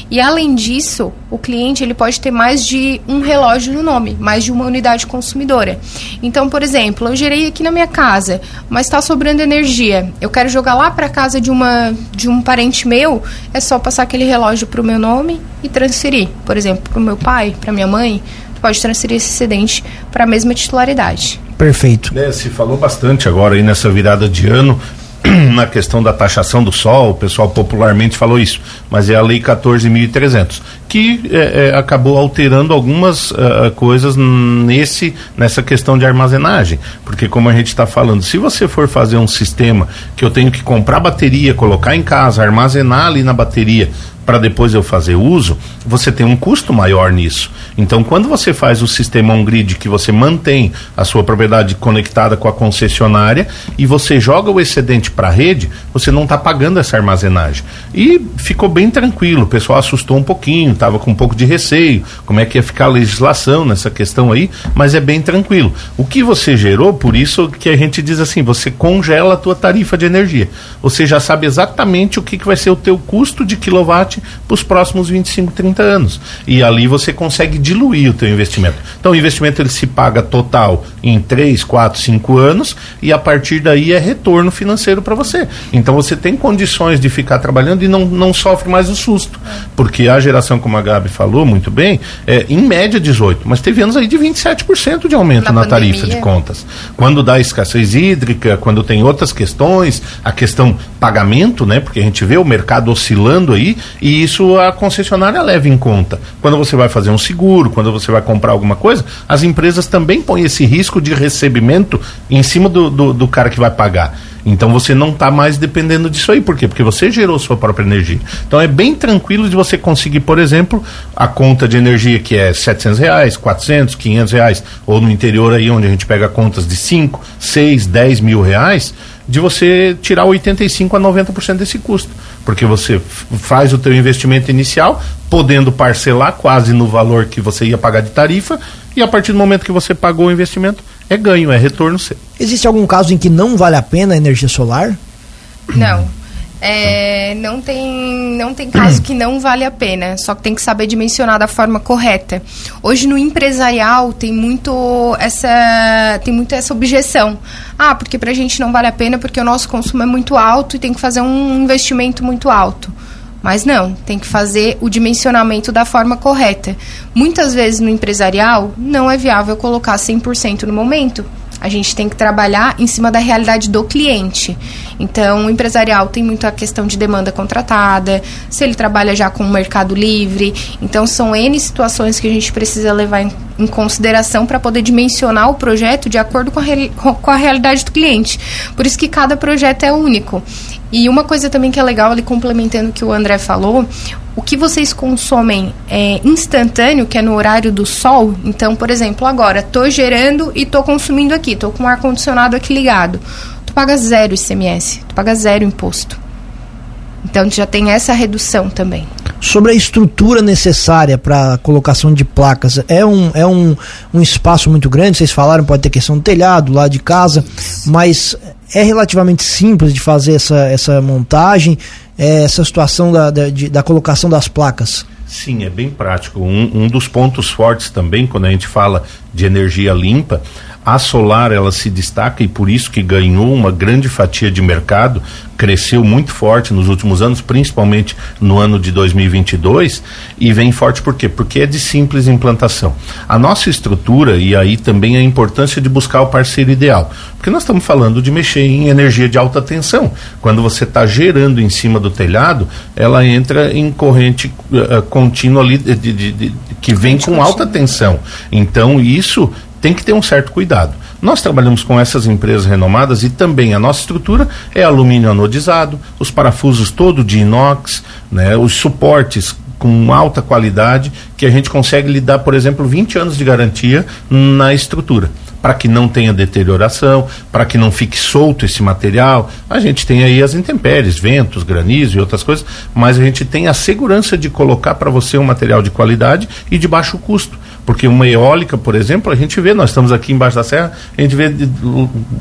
E 0.10 0.22
além 0.22 0.39
disso, 0.56 1.12
o 1.30 1.38
cliente 1.38 1.84
ele 1.84 1.94
pode 1.94 2.20
ter 2.20 2.32
mais 2.32 2.66
de 2.66 3.02
um 3.08 3.22
relógio 3.22 3.74
no 3.74 3.82
nome, 3.84 4.16
mais 4.20 4.44
de 4.44 4.52
uma 4.52 4.66
unidade 4.66 5.06
consumidora. 5.08 5.80
Então, 6.22 6.50
por 6.50 6.62
exemplo, 6.62 7.08
eu 7.08 7.16
gerei 7.16 7.48
aqui 7.48 7.64
na 7.64 7.72
minha 7.72 7.88
casa, 7.88 8.42
mas 8.70 8.86
está 8.86 9.02
sobrando 9.02 9.42
energia. 9.42 10.12
Eu 10.22 10.30
quero 10.30 10.50
jogar 10.50 10.76
lá 10.76 10.92
para 10.92 11.10
casa 11.10 11.42
de 11.42 11.52
uma 11.52 11.94
de 12.12 12.30
um 12.30 12.42
parente 12.42 12.88
meu, 12.88 13.22
é 13.54 13.60
só 13.60 13.80
passar 13.80 14.04
aquele 14.04 14.26
relógio 14.26 14.68
para 14.68 14.82
o 14.82 14.84
meu 14.84 15.00
nome 15.00 15.40
e 15.64 15.70
transferir. 15.70 16.30
Por 16.46 16.58
exemplo, 16.58 16.84
para 16.90 17.00
o 17.00 17.04
meu 17.04 17.18
pai, 17.18 17.56
para 17.60 17.74
minha 17.74 17.88
mãe, 17.88 18.22
pode 18.62 18.82
transferir 18.82 19.18
esse 19.18 19.30
excedente 19.30 19.84
para 20.12 20.24
a 20.24 20.28
mesma 20.28 20.54
titularidade. 20.54 21.40
Perfeito. 21.58 22.18
É, 22.18 22.32
se 22.32 22.50
falou 22.50 22.78
bastante 22.78 23.28
agora 23.28 23.56
aí 23.56 23.64
nessa 23.64 23.90
virada 23.90 24.30
de 24.30 24.48
ano 24.48 24.80
na 25.54 25.68
questão 25.68 26.02
da 26.02 26.14
taxação 26.14 26.64
do 26.64 26.72
sol, 26.72 27.12
o 27.12 27.16
pessoal 27.16 27.50
popularmente 27.50 28.18
falou 28.18 28.40
isso, 28.40 28.62
mas 28.90 29.10
é 29.10 29.16
a 29.16 29.22
Lei 29.22 29.42
14.300, 29.42 30.62
que 30.90 31.30
é, 31.32 31.70
é, 31.70 31.78
acabou 31.78 32.18
alterando 32.18 32.74
algumas 32.74 33.30
uh, 33.30 33.72
coisas 33.76 34.16
nesse, 34.18 35.14
nessa 35.38 35.62
questão 35.62 35.98
de 35.98 36.06
armazenagem. 36.06 36.80
Porque, 37.06 37.30
como 37.30 37.48
a 37.48 37.54
gente 37.54 37.68
está 37.68 37.86
falando, 37.86 38.24
se 38.24 38.40
você 38.40 38.68
for 38.68 38.88
fazer 38.88 39.18
um 39.18 39.28
sistema 39.28 39.88
que 40.16 40.26
eu 40.26 40.32
tenho 40.32 40.50
que 40.50 40.64
comprar 40.64 41.00
bateria, 41.00 41.54
colocar 41.54 41.96
em 41.96 42.02
casa, 42.02 42.42
armazenar 42.42 43.06
ali 43.06 43.22
na 43.22 43.34
bateria, 43.34 43.90
para 44.30 44.38
depois 44.38 44.76
eu 44.76 44.84
fazer 44.84 45.16
uso, 45.16 45.58
você 45.84 46.12
tem 46.12 46.24
um 46.24 46.36
custo 46.36 46.72
maior 46.72 47.12
nisso. 47.12 47.52
Então, 47.76 48.04
quando 48.04 48.28
você 48.30 48.54
faz 48.54 48.80
o 48.84 48.88
sistema 48.88 49.34
on-grid, 49.34 49.74
que 49.74 49.90
você 49.90 50.12
mantém 50.12 50.72
a 50.96 51.04
sua 51.04 51.24
propriedade 51.24 51.74
conectada 51.74 52.38
com 52.38 52.48
a 52.48 52.54
concessionária 52.54 53.48
e 53.76 53.88
você 53.88 54.20
joga 54.20 54.52
o 54.52 54.62
excedente 54.62 55.10
para 55.10 55.30
a 55.30 55.32
rede, 55.32 55.68
você 55.92 56.12
não 56.12 56.26
está 56.26 56.38
pagando 56.38 56.78
essa 56.78 56.96
armazenagem. 56.96 57.64
E 57.92 58.22
ficou 58.38 58.70
bem 58.70 58.92
tranquilo, 58.92 59.46
o 59.46 59.48
pessoal 59.48 59.80
assustou 59.80 60.16
um 60.18 60.24
pouquinho, 60.24 60.76
estava 60.80 60.98
com 60.98 61.12
um 61.12 61.16
pouco 61.16 61.36
de 61.36 61.44
receio, 61.46 62.04
como 62.26 62.40
é 62.40 62.46
que 62.46 62.58
ia 62.58 62.64
ficar 62.64 62.86
a 62.86 62.90
legislação 62.90 63.66
nessa 63.66 63.90
questão 63.90 64.32
aí, 64.32 64.50
mas 64.74 64.96
é 64.96 65.02
bem 65.02 65.22
tranquilo. 65.22 65.74
O 65.98 66.06
que 66.06 66.24
você 66.24 66.56
gerou, 66.56 66.94
por 66.94 67.16
isso 67.16 67.50
que 67.50 67.70
a 67.70 67.76
gente 67.76 68.02
diz 68.02 68.20
assim, 68.20 68.42
você 68.42 68.72
congela 68.72 69.34
a 69.34 69.38
tua 69.38 69.56
tarifa 69.56 69.98
de 69.98 70.06
energia. 70.06 70.50
Você 70.82 71.06
já 71.06 71.20
sabe 71.20 71.46
exatamente 71.46 72.18
o 72.18 72.22
que, 72.22 72.38
que 72.38 72.46
vai 72.46 72.56
ser 72.56 72.70
o 72.70 72.76
teu 72.76 72.98
custo 72.98 73.46
de 73.46 73.58
quilowatt 73.58 74.22
para 74.48 74.54
os 74.54 74.64
próximos 74.64 75.10
25, 75.10 75.52
30 75.52 75.84
anos. 75.84 76.22
E 76.48 76.64
ali 76.64 76.88
você 76.88 77.12
consegue 77.12 77.58
diluir 77.58 78.12
o 78.12 78.14
teu 78.14 78.30
investimento. 78.30 78.78
Então 79.00 79.12
o 79.12 79.16
investimento 79.16 79.62
ele 79.62 79.70
se 79.70 79.86
paga 79.86 80.22
total 80.22 80.86
em 81.04 81.20
3, 81.20 81.64
4, 81.64 82.00
5 82.00 82.38
anos 82.38 82.76
e 83.02 83.12
a 83.12 83.18
partir 83.18 83.60
daí 83.60 83.92
é 83.92 84.00
retorno 84.00 84.52
financeiro 84.52 85.02
para 85.02 85.16
você. 85.16 85.48
Então 85.74 85.94
você 85.94 86.16
tem 86.16 86.38
condições 86.38 87.00
de 87.00 87.10
ficar 87.10 87.40
trabalhando 87.40 87.84
e 87.84 87.88
não, 87.88 88.06
não 88.06 88.34
sofre 88.34 88.70
mais 88.70 88.90
o 88.90 88.96
susto. 88.96 89.40
Porque 89.76 90.08
a 90.08 90.20
geração, 90.20 90.60
como 90.70 90.78
a 90.78 90.82
Gabi 90.82 91.10
falou 91.10 91.46
muito 91.46 91.72
bem, 91.72 92.00
é 92.28 92.46
em 92.50 92.62
média 92.62 93.00
18, 93.00 93.48
mas 93.48 93.62
teve 93.62 93.82
anos 93.82 93.98
aí 93.98 94.08
de 94.08 94.18
27% 94.18 95.08
de 95.08 95.16
aumento 95.16 95.46
na, 95.46 95.62
na 95.62 95.66
tarifa 95.66 96.06
de 96.06 96.18
contas. 96.18 96.66
Quando 96.96 97.24
dá 97.24 97.40
escassez 97.40 97.96
hídrica, 97.96 98.58
quando 98.58 98.84
tem 98.84 99.04
outras 99.04 99.34
questões, 99.34 100.02
a 100.24 100.32
questão 100.32 100.78
pagamento, 101.00 101.66
né? 101.66 101.80
Porque 101.80 102.00
a 102.00 102.04
gente 102.04 102.24
vê 102.26 102.38
o 102.38 102.46
mercado 102.46 102.92
oscilando 102.92 103.54
aí 103.54 103.78
e 104.02 104.10
e 104.10 104.24
isso 104.24 104.58
a 104.58 104.72
concessionária 104.72 105.40
leva 105.44 105.70
em 105.70 105.78
conta. 105.78 106.20
Quando 106.42 106.58
você 106.58 106.76
vai 106.76 106.90
fazer 106.90 107.12
um 107.12 107.18
seguro, 107.18 107.70
quando 107.70 107.92
você 107.92 108.12
vai 108.12 108.24
comprar 108.24 108.52
alguma 108.54 108.76
coisa, 108.76 109.06
as 109.28 109.44
empresas 109.44 109.86
também 109.86 110.20
põem 110.20 110.46
esse 110.46 110.66
risco 110.66 111.00
de 111.00 111.14
recebimento 111.14 112.02
em 112.28 112.42
cima 112.42 112.68
do, 112.68 112.90
do, 112.90 113.14
do 113.14 113.28
cara 113.28 113.52
que 113.52 113.60
vai 113.60 113.70
pagar. 113.70 114.20
Então 114.46 114.72
você 114.72 114.96
não 114.96 115.10
está 115.10 115.30
mais 115.30 115.58
dependendo 115.58 116.10
disso 116.10 116.32
aí. 116.32 116.42
Por 116.42 116.56
quê? 116.56 116.68
Porque 116.68 116.84
você 116.84 117.12
gerou 117.12 117.38
sua 117.38 117.58
própria 117.58 117.84
energia. 117.84 118.20
Então 118.48 118.60
é 118.60 118.68
bem 118.68 118.96
tranquilo 118.96 119.50
de 119.50 119.56
você 119.56 119.78
conseguir, 119.78 120.22
por 120.22 120.40
exemplo, 120.40 120.84
a 121.16 121.28
conta 121.28 121.68
de 121.68 121.78
energia 121.78 122.20
que 122.20 122.36
é 122.36 122.54
700 122.54 123.00
reais, 123.00 123.38
400, 123.38 123.96
500 123.96 124.34
reais, 124.34 124.64
ou 124.86 125.02
no 125.02 125.10
interior 125.12 125.54
aí 125.54 125.70
onde 125.70 125.88
a 125.88 125.90
gente 125.90 126.06
pega 126.06 126.28
contas 126.28 126.68
de 126.68 126.76
5, 126.76 127.22
6, 127.40 127.88
10 127.88 128.20
mil 128.22 128.42
reais, 128.42 128.94
de 129.28 129.40
você 129.40 129.96
tirar 130.02 130.26
85 130.26 130.96
a 130.96 131.00
90% 131.00 131.58
desse 131.58 131.78
custo 131.78 132.10
porque 132.50 132.66
você 132.66 133.00
faz 133.38 133.74
o 133.74 133.78
teu 133.78 133.94
investimento 133.94 134.50
inicial, 134.50 135.04
podendo 135.30 135.72
parcelar 135.72 136.34
quase 136.34 136.74
no 136.74 136.88
valor 136.88 137.26
que 137.26 137.40
você 137.40 137.66
ia 137.66 137.78
pagar 137.78 138.02
de 138.02 138.10
tarifa, 138.10 138.60
e 138.96 139.04
a 139.04 139.08
partir 139.08 139.32
do 139.32 139.38
momento 139.38 139.64
que 139.64 139.72
você 139.72 139.94
pagou 139.94 140.26
o 140.26 140.32
investimento, 140.32 140.84
é 141.10 141.18
ganho, 141.18 141.52
é 141.52 141.58
retorno 141.58 141.98
seu. 141.98 142.18
Existe 142.40 142.68
algum 142.68 142.86
caso 142.86 143.14
em 143.14 143.18
que 143.18 143.30
não 143.30 143.58
vale 143.58 143.76
a 143.76 143.82
pena 143.82 144.14
a 144.14 144.18
energia 144.18 144.48
solar? 144.48 144.98
Não. 145.76 146.20
É, 146.62 147.36
não 147.36 147.62
tem 147.62 148.36
não 148.38 148.54
tem 148.54 148.70
caso 148.70 149.02
que 149.02 149.14
não 149.14 149.40
vale 149.40 149.64
a 149.64 149.72
pena, 149.72 150.18
só 150.18 150.36
que 150.36 150.42
tem 150.42 150.54
que 150.54 150.62
saber 150.62 150.88
dimensionar 150.88 151.40
da 151.40 151.48
forma 151.48 151.80
correta. 151.80 152.42
Hoje 152.84 153.08
no 153.08 153.18
empresarial 153.18 154.12
tem 154.12 154.34
muito 154.34 155.16
essa 155.20 156.20
tem 156.24 156.34
muito 156.34 156.54
essa 156.54 156.74
objeção. 156.74 157.40
Ah, 157.78 157.96
porque 157.96 158.18
para 158.18 158.32
a 158.32 158.34
gente 158.34 158.60
não 158.60 158.74
vale 158.74 158.88
a 158.88 158.92
pena 158.92 159.18
porque 159.18 159.40
o 159.40 159.44
nosso 159.44 159.70
consumo 159.70 160.04
é 160.04 160.06
muito 160.06 160.36
alto 160.36 160.76
e 160.76 160.80
tem 160.80 160.94
que 160.94 161.00
fazer 161.00 161.22
um 161.22 161.64
investimento 161.64 162.26
muito 162.26 162.50
alto. 162.50 162.92
Mas 163.42 163.64
não, 163.64 163.94
tem 163.94 164.20
que 164.20 164.28
fazer 164.28 164.78
o 164.82 164.90
dimensionamento 164.90 165.72
da 165.72 165.86
forma 165.86 166.18
correta. 166.18 166.76
Muitas 167.16 167.54
vezes 167.54 167.80
no 167.80 167.90
empresarial 167.90 168.74
não 168.78 169.10
é 169.10 169.18
viável 169.18 169.56
colocar 169.56 169.96
100% 169.96 170.64
no 170.64 170.74
momento, 170.74 171.24
a 171.60 171.70
gente 171.70 171.96
tem 171.96 172.08
que 172.08 172.16
trabalhar 172.16 172.76
em 172.80 172.88
cima 172.88 173.12
da 173.12 173.20
realidade 173.20 173.70
do 173.70 173.84
cliente. 173.84 174.58
Então, 175.00 175.46
o 175.46 175.50
empresarial 175.50 176.08
tem 176.08 176.24
muito 176.24 176.46
a 176.46 176.52
questão 176.52 176.86
de 176.86 176.98
demanda 176.98 177.32
contratada, 177.32 178.22
se 178.50 178.64
ele 178.64 178.76
trabalha 178.76 179.16
já 179.16 179.30
com 179.30 179.44
o 179.44 179.50
mercado 179.50 179.96
livre. 179.96 180.54
Então, 180.82 181.06
são 181.08 181.36
N 181.36 181.60
situações 181.60 182.20
que 182.20 182.28
a 182.28 182.32
gente 182.32 182.52
precisa 182.52 182.92
levar 182.94 183.22
em, 183.22 183.32
em 183.58 183.68
consideração 183.68 184.46
para 184.46 184.60
poder 184.60 184.82
dimensionar 184.82 185.50
o 185.50 185.56
projeto 185.56 186.10
de 186.10 186.18
acordo 186.18 186.52
com 186.52 186.60
a, 186.60 187.14
com 187.14 187.32
a 187.32 187.36
realidade 187.36 187.86
do 187.86 187.92
cliente. 187.92 188.40
Por 188.76 188.86
isso 188.86 188.98
que 188.98 189.08
cada 189.08 189.38
projeto 189.38 189.84
é 189.84 189.92
único. 189.92 190.42
E 190.92 191.08
uma 191.08 191.24
coisa 191.24 191.50
também 191.50 191.70
que 191.70 191.80
é 191.80 191.84
legal, 191.84 192.12
ali 192.12 192.22
complementando 192.22 192.90
o 192.90 192.94
que 192.94 193.06
o 193.06 193.12
André 193.12 193.38
falou, 193.38 193.86
o 194.40 194.42
que 194.42 194.56
vocês 194.56 194.94
consomem 194.94 195.74
é 195.90 196.22
instantâneo, 196.24 197.06
que 197.06 197.18
é 197.18 197.22
no 197.22 197.36
horário 197.36 197.74
do 197.74 197.86
sol. 197.86 198.34
Então, 198.46 198.74
por 198.74 198.90
exemplo, 198.90 199.28
agora 199.28 199.60
estou 199.60 199.90
gerando 199.90 200.54
e 200.56 200.64
estou 200.64 200.82
consumindo 200.82 201.34
aqui, 201.34 201.52
estou 201.52 201.74
com 201.74 201.84
o 201.84 201.88
ar 201.88 202.00
condicionado 202.00 202.56
aqui 202.56 202.74
ligado. 202.74 203.20
Tu 203.66 203.74
paga 203.74 203.98
zero 203.98 204.34
ICMS, 204.34 205.02
tu 205.06 205.14
paga 205.14 205.36
zero 205.36 205.66
imposto. 205.66 206.18
Então 207.26 207.52
já 207.52 207.66
tem 207.66 207.92
essa 207.92 208.14
redução 208.14 208.70
também. 208.70 209.06
Sobre 209.42 209.74
a 209.74 209.76
estrutura 209.76 210.42
necessária 210.42 211.18
para 211.18 211.58
colocação 211.58 212.14
de 212.14 212.24
placas, 212.24 212.80
é 212.88 213.06
um, 213.06 213.32
é 213.34 213.46
um, 213.46 213.76
um 214.14 214.22
espaço 214.22 214.70
muito 214.70 214.90
grande, 214.90 215.18
vocês 215.18 215.32
falaram, 215.32 215.66
pode 215.66 215.82
ter 215.82 215.90
questão 215.90 216.16
do 216.16 216.22
telhado, 216.22 216.72
lá 216.72 216.88
de 216.88 217.00
casa, 217.00 217.44
mas 217.86 218.38
é 218.74 218.84
relativamente 218.84 219.44
simples 219.44 219.94
de 219.94 220.00
fazer 220.00 220.34
essa, 220.34 220.68
essa 220.68 221.02
montagem 221.02 221.78
é, 222.20 222.44
essa 222.44 222.66
situação 222.66 223.14
da, 223.14 223.32
da, 223.32 223.50
de, 223.50 223.70
da 223.70 223.82
colocação 223.82 224.30
das 224.30 224.50
placas? 224.50 225.06
Sim, 225.26 225.64
é 225.64 225.70
bem 225.70 225.90
prático. 225.90 226.42
Um, 226.42 226.84
um 226.84 226.88
dos 226.88 227.08
pontos 227.08 227.50
fortes 227.50 227.90
também, 227.90 228.28
quando 228.28 228.46
a 228.46 228.52
gente 228.52 228.68
fala 228.68 229.04
de 229.34 229.46
energia 229.46 229.94
limpa, 229.94 230.42
a 230.94 230.98
solar 230.98 231.52
ela 231.52 231.72
se 231.72 231.90
destaca 231.90 232.42
e 232.44 232.48
por 232.48 232.70
isso 232.70 232.90
que 232.90 233.04
ganhou 233.04 233.54
uma 233.54 233.72
grande 233.72 234.10
fatia 234.10 234.50
de 234.50 234.60
mercado, 234.62 235.22
cresceu 235.56 236.04
muito 236.04 236.32
forte 236.32 236.74
nos 236.74 236.88
últimos 236.88 237.22
anos, 237.22 237.42
principalmente 237.42 238.16
no 238.40 238.58
ano 238.58 238.80
de 238.80 238.92
2022 238.92 240.02
e 240.40 240.52
vem 240.52 240.72
forte 240.72 241.02
por 241.02 241.14
quê? 241.14 241.30
Porque 241.30 241.60
é 241.60 241.66
de 241.66 241.80
simples 241.80 242.28
implantação. 242.28 242.96
A 243.28 243.38
nossa 243.38 243.70
estrutura 243.70 244.38
e 244.38 244.56
aí 244.56 244.78
também 244.78 245.16
a 245.18 245.22
importância 245.22 245.82
de 245.82 245.90
buscar 245.90 246.22
o 246.22 246.28
parceiro 246.28 246.72
ideal, 246.72 247.12
porque 247.36 247.50
nós 247.50 247.64
estamos 247.64 247.84
falando 247.86 248.22
de 248.22 248.32
mexer 248.32 248.62
em 248.62 248.88
energia 248.88 249.30
de 249.30 249.38
alta 249.38 249.62
tensão. 249.62 250.12
Quando 250.42 250.62
você 250.62 250.86
está 250.86 251.06
gerando 251.06 251.62
em 251.62 251.70
cima 251.70 252.00
do 252.00 252.10
telhado, 252.10 252.68
ela 252.96 253.26
entra 253.26 253.72
em 253.72 253.92
corrente 253.92 254.52
uh, 254.72 255.02
contínua 255.04 255.62
ali 255.62 255.78
de, 255.78 255.96
de, 255.96 256.32
de, 256.32 256.54
que 256.82 256.96
vem 256.96 257.18
com 257.18 257.42
alta 257.42 257.68
tensão. 257.68 258.20
Então 258.52 259.00
isso 259.00 259.52
tem 259.82 259.94
que 259.94 260.04
ter 260.04 260.14
um 260.14 260.22
certo 260.22 260.52
cuidado. 260.52 260.94
Nós 261.22 261.42
trabalhamos 261.42 261.84
com 261.84 262.00
essas 262.00 262.26
empresas 262.26 262.66
renomadas 262.66 263.24
e 263.24 263.30
também 263.30 263.74
a 263.74 263.80
nossa 263.80 264.02
estrutura 264.02 264.48
é 264.74 264.84
alumínio 264.84 265.30
anodizado, 265.32 266.00
os 266.18 266.32
parafusos 266.32 266.92
todo 266.92 267.24
de 267.24 267.40
inox, 267.40 268.04
né, 268.32 268.56
os 268.56 268.74
suportes 268.74 269.56
com 269.78 270.14
alta 270.14 270.42
qualidade 270.42 271.12
que 271.38 271.46
a 271.46 271.50
gente 271.50 271.70
consegue 271.70 272.12
lhe 272.12 272.20
dar, 272.20 272.40
por 272.40 272.54
exemplo, 272.54 272.86
20 272.86 273.18
anos 273.18 273.38
de 273.38 273.46
garantia 273.46 274.06
na 274.30 274.74
estrutura 274.74 275.32
para 275.62 275.74
que 275.74 275.88
não 275.88 276.08
tenha 276.08 276.34
deterioração, 276.34 277.28
para 277.52 277.66
que 277.66 277.78
não 277.78 277.92
fique 277.92 278.18
solto 278.18 278.66
esse 278.66 278.82
material. 278.82 279.52
A 279.70 279.80
gente 279.80 280.06
tem 280.06 280.24
aí 280.24 280.42
as 280.42 280.54
intempéries, 280.54 281.20
ventos, 281.20 281.64
granizo 281.64 282.18
e 282.18 282.20
outras 282.20 282.44
coisas, 282.44 282.66
mas 282.94 283.20
a 283.20 283.24
gente 283.24 283.46
tem 283.46 283.68
a 283.68 283.74
segurança 283.74 284.38
de 284.38 284.50
colocar 284.50 284.96
para 284.96 285.10
você 285.10 285.38
um 285.38 285.44
material 285.44 285.82
de 285.82 285.92
qualidade 285.92 286.48
e 286.72 286.78
de 286.78 286.88
baixo 286.88 287.18
custo. 287.18 287.58
Porque 287.90 288.08
uma 288.08 288.28
eólica, 288.28 288.78
por 288.78 288.94
exemplo, 288.94 289.34
a 289.34 289.36
gente 289.36 289.60
vê, 289.60 289.74
nós 289.74 289.90
estamos 289.90 290.12
aqui 290.12 290.32
embaixo 290.32 290.56
da 290.56 290.64
serra, 290.64 290.92
a 291.18 291.22
gente 291.24 291.36
vê 291.36 291.52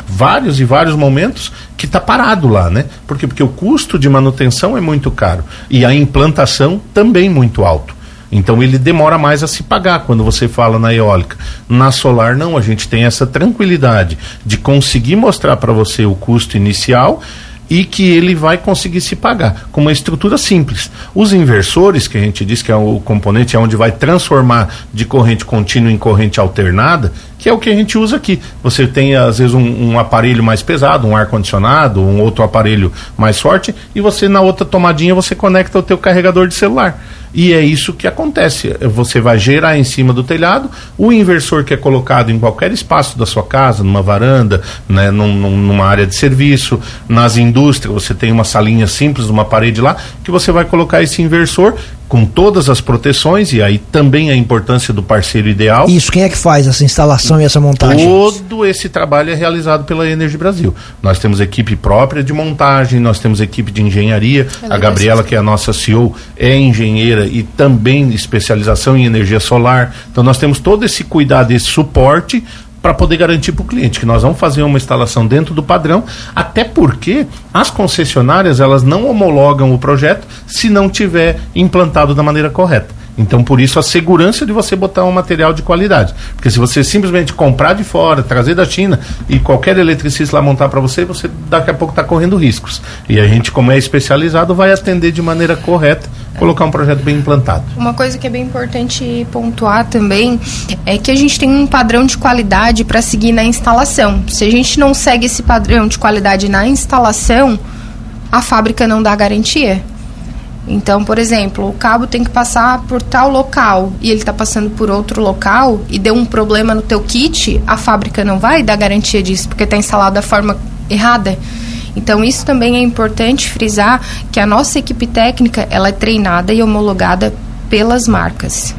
vários 0.07 0.61
e 0.61 0.65
vários 0.65 0.95
momentos 0.95 1.51
que 1.75 1.87
está 1.87 1.99
parado 1.99 2.49
lá, 2.49 2.69
né? 2.69 2.85
Porque, 3.07 3.27
porque 3.27 3.43
o 3.43 3.49
custo 3.49 3.99
de 3.99 4.11
manutenção 4.11 4.77
é 4.77 4.81
muito 4.83 5.11
caro 5.11 5.43
e 5.71 5.87
a 5.87 5.95
implantação 5.95 6.79
também 6.93 7.31
muito 7.31 7.65
alto. 7.65 7.97
Então 8.31 8.63
ele 8.63 8.77
demora 8.77 9.17
mais 9.17 9.43
a 9.43 9.49
se 9.49 9.63
pagar 9.63 10.01
quando 10.01 10.23
você 10.23 10.49
fala 10.49 10.79
na 10.79 10.93
eólica. 10.93 11.39
Na 11.67 11.91
solar 11.91 12.37
não, 12.37 12.55
a 12.55 12.61
gente 12.61 12.87
tem 12.87 13.05
essa 13.05 13.27
tranquilidade 13.27 14.19
de 14.45 14.59
conseguir 14.59 15.17
mostrar 15.17 15.57
para 15.57 15.73
você 15.73 16.05
o 16.05 16.15
custo 16.15 16.59
inicial 16.59 17.23
e 17.71 17.85
que 17.85 18.09
ele 18.11 18.35
vai 18.35 18.59
conseguir 18.59 19.01
se 19.01 19.15
pagar 19.15 19.69
com 19.71 19.81
uma 19.81 19.93
estrutura 19.93 20.39
simples. 20.39 20.91
Os 21.15 21.33
inversores, 21.33 22.09
que 22.09 22.17
a 22.17 22.21
gente 22.21 22.45
diz 22.45 22.63
que 22.63 22.73
é 22.73 22.77
o 22.77 23.01
componente 23.01 23.57
é 23.57 23.59
onde 23.59 23.77
vai 23.77 23.93
transformar 23.93 24.69
de 24.93 25.05
corrente 25.05 25.45
contínua 25.45 25.91
em 25.91 25.99
corrente 25.99 26.41
alternada, 26.41 27.13
que 27.39 27.49
é 27.49 27.53
o 27.53 27.59
que 27.59 27.71
a 27.71 27.75
gente 27.75 27.97
usa 27.97 28.17
aqui. 28.17 28.41
Você 28.63 28.87
tem 28.87 29.15
às 29.15 29.39
vezes 29.39 29.55
um, 29.55 29.93
um 29.93 29.99
aparelho 29.99 30.43
mais 30.43 30.63
pesado, 30.63 31.07
um 31.07 31.17
ar 31.17 31.27
condicionado, 31.27 32.01
um 32.01 32.21
outro 32.21 32.43
aparelho 32.43 32.93
mais 33.17 33.41
forte 33.41 33.75
e 33.95 34.01
você 34.01 34.29
na 34.29 34.41
outra 34.41 34.65
tomadinha 34.65 35.15
você 35.15 35.35
conecta 35.35 35.79
o 35.79 35.83
teu 35.83 35.99
carregador 35.99 36.49
de 36.49 36.55
celular. 36.55 36.99
E 37.33 37.53
é 37.53 37.61
isso 37.61 37.93
que 37.93 38.07
acontece. 38.07 38.75
Você 38.81 39.21
vai 39.21 39.39
gerar 39.39 39.79
em 39.79 39.85
cima 39.85 40.13
do 40.13 40.23
telhado, 40.23 40.71
o 40.97 41.13
inversor 41.13 41.65
que 41.65 41.75
é 41.75 41.77
colocado 41.77 42.31
em 42.31 42.39
qualquer 42.39 42.73
espaço 42.73 43.19
da 43.19 43.27
sua 43.27 43.43
casa, 43.43 43.85
numa 43.85 44.03
varanda, 44.03 44.63
né, 44.89 45.11
num, 45.11 45.57
numa 45.57 45.87
área 45.87 46.07
de 46.07 46.17
serviço, 46.17 46.81
nas 47.09 47.37
indústrias, 47.37 47.93
você 47.93 48.15
tem 48.15 48.33
uma 48.33 48.45
salinha 48.45 48.87
simples, 48.87 49.29
uma 49.29 49.45
parede 49.45 49.81
lá, 49.81 49.97
que 50.25 50.31
você 50.31 50.51
vai 50.51 50.65
colocar 50.65 51.03
esse 51.03 51.23
inversor 51.23 51.75
com 52.09 52.25
todas 52.25 52.71
as 52.71 52.81
proteções 52.81 53.53
e 53.53 53.63
aí 53.63 53.79
também 53.79 54.31
a 54.31 54.37
importância 54.37 54.95
do 54.95 55.03
parceiro 55.03 55.49
ideal. 55.49 55.89
Isso, 55.89 56.11
quem 56.11 56.23
é 56.23 56.29
que 56.29 56.37
faz 56.37 56.67
essa 56.67 56.83
instalação 56.83 57.41
e 57.41 57.45
essa 57.45 57.61
montagem? 57.61 58.07
Todo 58.07 58.65
esse 58.65 58.89
trabalho 58.89 59.31
é 59.31 59.35
realizado 59.35 59.85
pela 59.85 60.09
Energia 60.09 60.39
Brasil. 60.39 60.75
Nós 61.03 61.19
temos 61.19 61.41
equipe 61.41 61.77
própria 61.77 62.23
de 62.23 62.33
montagem, 62.33 62.99
nós 62.99 63.21
temos 63.21 63.41
equipe 63.41 63.71
de 63.71 63.83
engenharia. 63.83 64.47
A 64.71 64.79
Gabriela, 64.79 65.23
que 65.23 65.35
é 65.35 65.39
a 65.39 65.43
nossa 65.43 65.73
CEO, 65.73 66.15
é 66.37 66.57
engenheira 66.57 67.27
e 67.27 67.43
também 67.43 68.09
especialização 68.13 68.97
em 68.97 69.05
energia 69.05 69.39
solar. 69.39 69.95
Então 70.11 70.25
nós 70.25 70.39
temos 70.39 70.59
todo 70.59 70.85
esse 70.85 71.05
cuidado, 71.05 71.53
esse 71.53 71.67
suporte 71.67 72.43
para 72.81 72.95
poder 72.95 73.17
garantir 73.17 73.53
para 73.53 73.63
o 73.63 73.67
cliente 73.67 74.01
que 74.01 74.07
nós 74.07 74.23
vamos 74.23 74.39
fazer 74.39 74.63
uma 74.63 74.79
instalação 74.79 75.27
dentro 75.27 75.55
do 75.55 75.63
padrão, 75.63 76.05
até 76.35 76.65
porque 76.65 77.27
as 77.53 77.71
concessionárias 77.71 78.61
elas 78.61 78.83
não 78.83 79.09
homologam 79.09 79.73
o 79.75 79.79
projeto 79.79 80.27
se 80.47 80.69
não 80.69 80.89
tiver 80.89 81.41
implantado 81.55 82.15
da 82.15 82.23
maneira 82.23 82.51
correta. 82.51 82.98
Então, 83.19 83.43
por 83.43 83.61
isso, 83.61 83.81
a 83.81 83.83
segurança 83.83 84.47
de 84.47 84.53
você 84.53 84.77
botar 84.77 85.05
um 85.05 85.11
material 85.11 85.53
de 85.53 85.61
qualidade. 85.61 86.15
Porque 86.37 86.49
se 86.49 86.59
você 86.59 86.85
simplesmente 86.85 87.33
comprar 87.33 87.73
de 87.73 87.83
fora, 87.83 88.23
trazer 88.23 88.55
da 88.55 88.65
China 88.65 89.01
e 89.29 89.41
qualquer 89.41 89.77
eletricista 89.77 90.37
lá 90.37 90.43
montar 90.43 90.69
para 90.69 90.79
você, 90.79 91.05
você 91.05 91.29
daqui 91.51 91.71
a 91.71 91.75
pouco 91.75 91.91
está 91.91 92.05
correndo 92.05 92.37
riscos. 92.37 92.81
E 93.09 93.19
a 93.19 93.27
gente, 93.27 93.51
como 93.51 93.73
é 93.73 93.77
especializado, 93.77 94.55
vai 94.55 94.73
atender 94.73 95.11
de 95.11 95.21
maneira 95.21 95.57
correta, 95.57 96.09
colocar 96.39 96.65
um 96.65 96.71
projeto 96.71 97.03
bem 97.03 97.17
implantado. 97.17 97.65
Uma 97.77 97.93
coisa 97.93 98.17
que 98.17 98.27
é 98.27 98.31
bem 98.31 98.45
importante 98.45 99.27
pontuar 99.33 99.87
também 99.87 100.41
é 100.87 100.97
que 100.97 101.11
a 101.11 101.17
gente 101.17 101.41
tem 101.41 101.51
um 101.51 101.67
padrão 101.67 102.07
de 102.07 102.17
qualidade 102.17 102.85
para 102.85 103.03
seguir 103.03 103.33
na 103.33 103.43
instalação. 103.43 104.23
Se 104.29 104.45
a 104.45 104.51
gente 104.51 104.79
não 104.79 104.95
segue 104.95 105.27
esse 105.27 105.43
padrão 105.43 105.89
de 105.89 105.99
qualidade 105.99 106.49
na 106.49 106.69
instalação, 106.69 107.59
a 108.31 108.41
fábrica 108.41 108.87
não 108.87 109.03
dá 109.03 109.17
garantia. 109.17 109.83
Então, 110.69 111.03
por 111.03 111.19
exemplo, 111.19 111.69
o 111.69 111.73
cabo 111.73 112.07
tem 112.07 112.23
que 112.23 112.31
passar 112.31 112.83
por 112.83 113.01
tal 113.01 113.31
local 113.31 113.93
e 114.01 114.11
ele 114.11 114.21
está 114.21 114.33
passando 114.33 114.69
por 114.71 114.91
outro 114.91 115.23
local 115.23 115.81
e 115.89 115.99
deu 115.99 116.15
um 116.15 116.27
problema 116.27 116.75
no 116.75 116.83
teu 116.83 117.01
kit, 117.01 117.61
a 117.67 117.77
fábrica 117.77 118.23
não 118.23 118.39
vai 118.39 118.63
dar 118.63 118.77
garantia 118.77 119.23
disso 119.23 119.49
porque 119.49 119.65
está 119.65 119.77
instalado 119.77 120.15
da 120.17 120.23
forma 120.23 120.59
errada. 120.91 121.39
Então, 121.97 122.23
isso 122.23 122.45
também 122.45 122.77
é 122.77 122.81
importante 122.81 123.49
frisar 123.49 124.01
que 124.31 124.39
a 124.39 124.47
nossa 124.47 124.79
equipe 124.79 125.07
técnica 125.07 125.67
ela 125.71 125.89
é 125.89 125.93
treinada 125.93 126.53
e 126.53 126.63
homologada 126.63 127.35
pelas 127.71 128.07
marcas. 128.07 128.75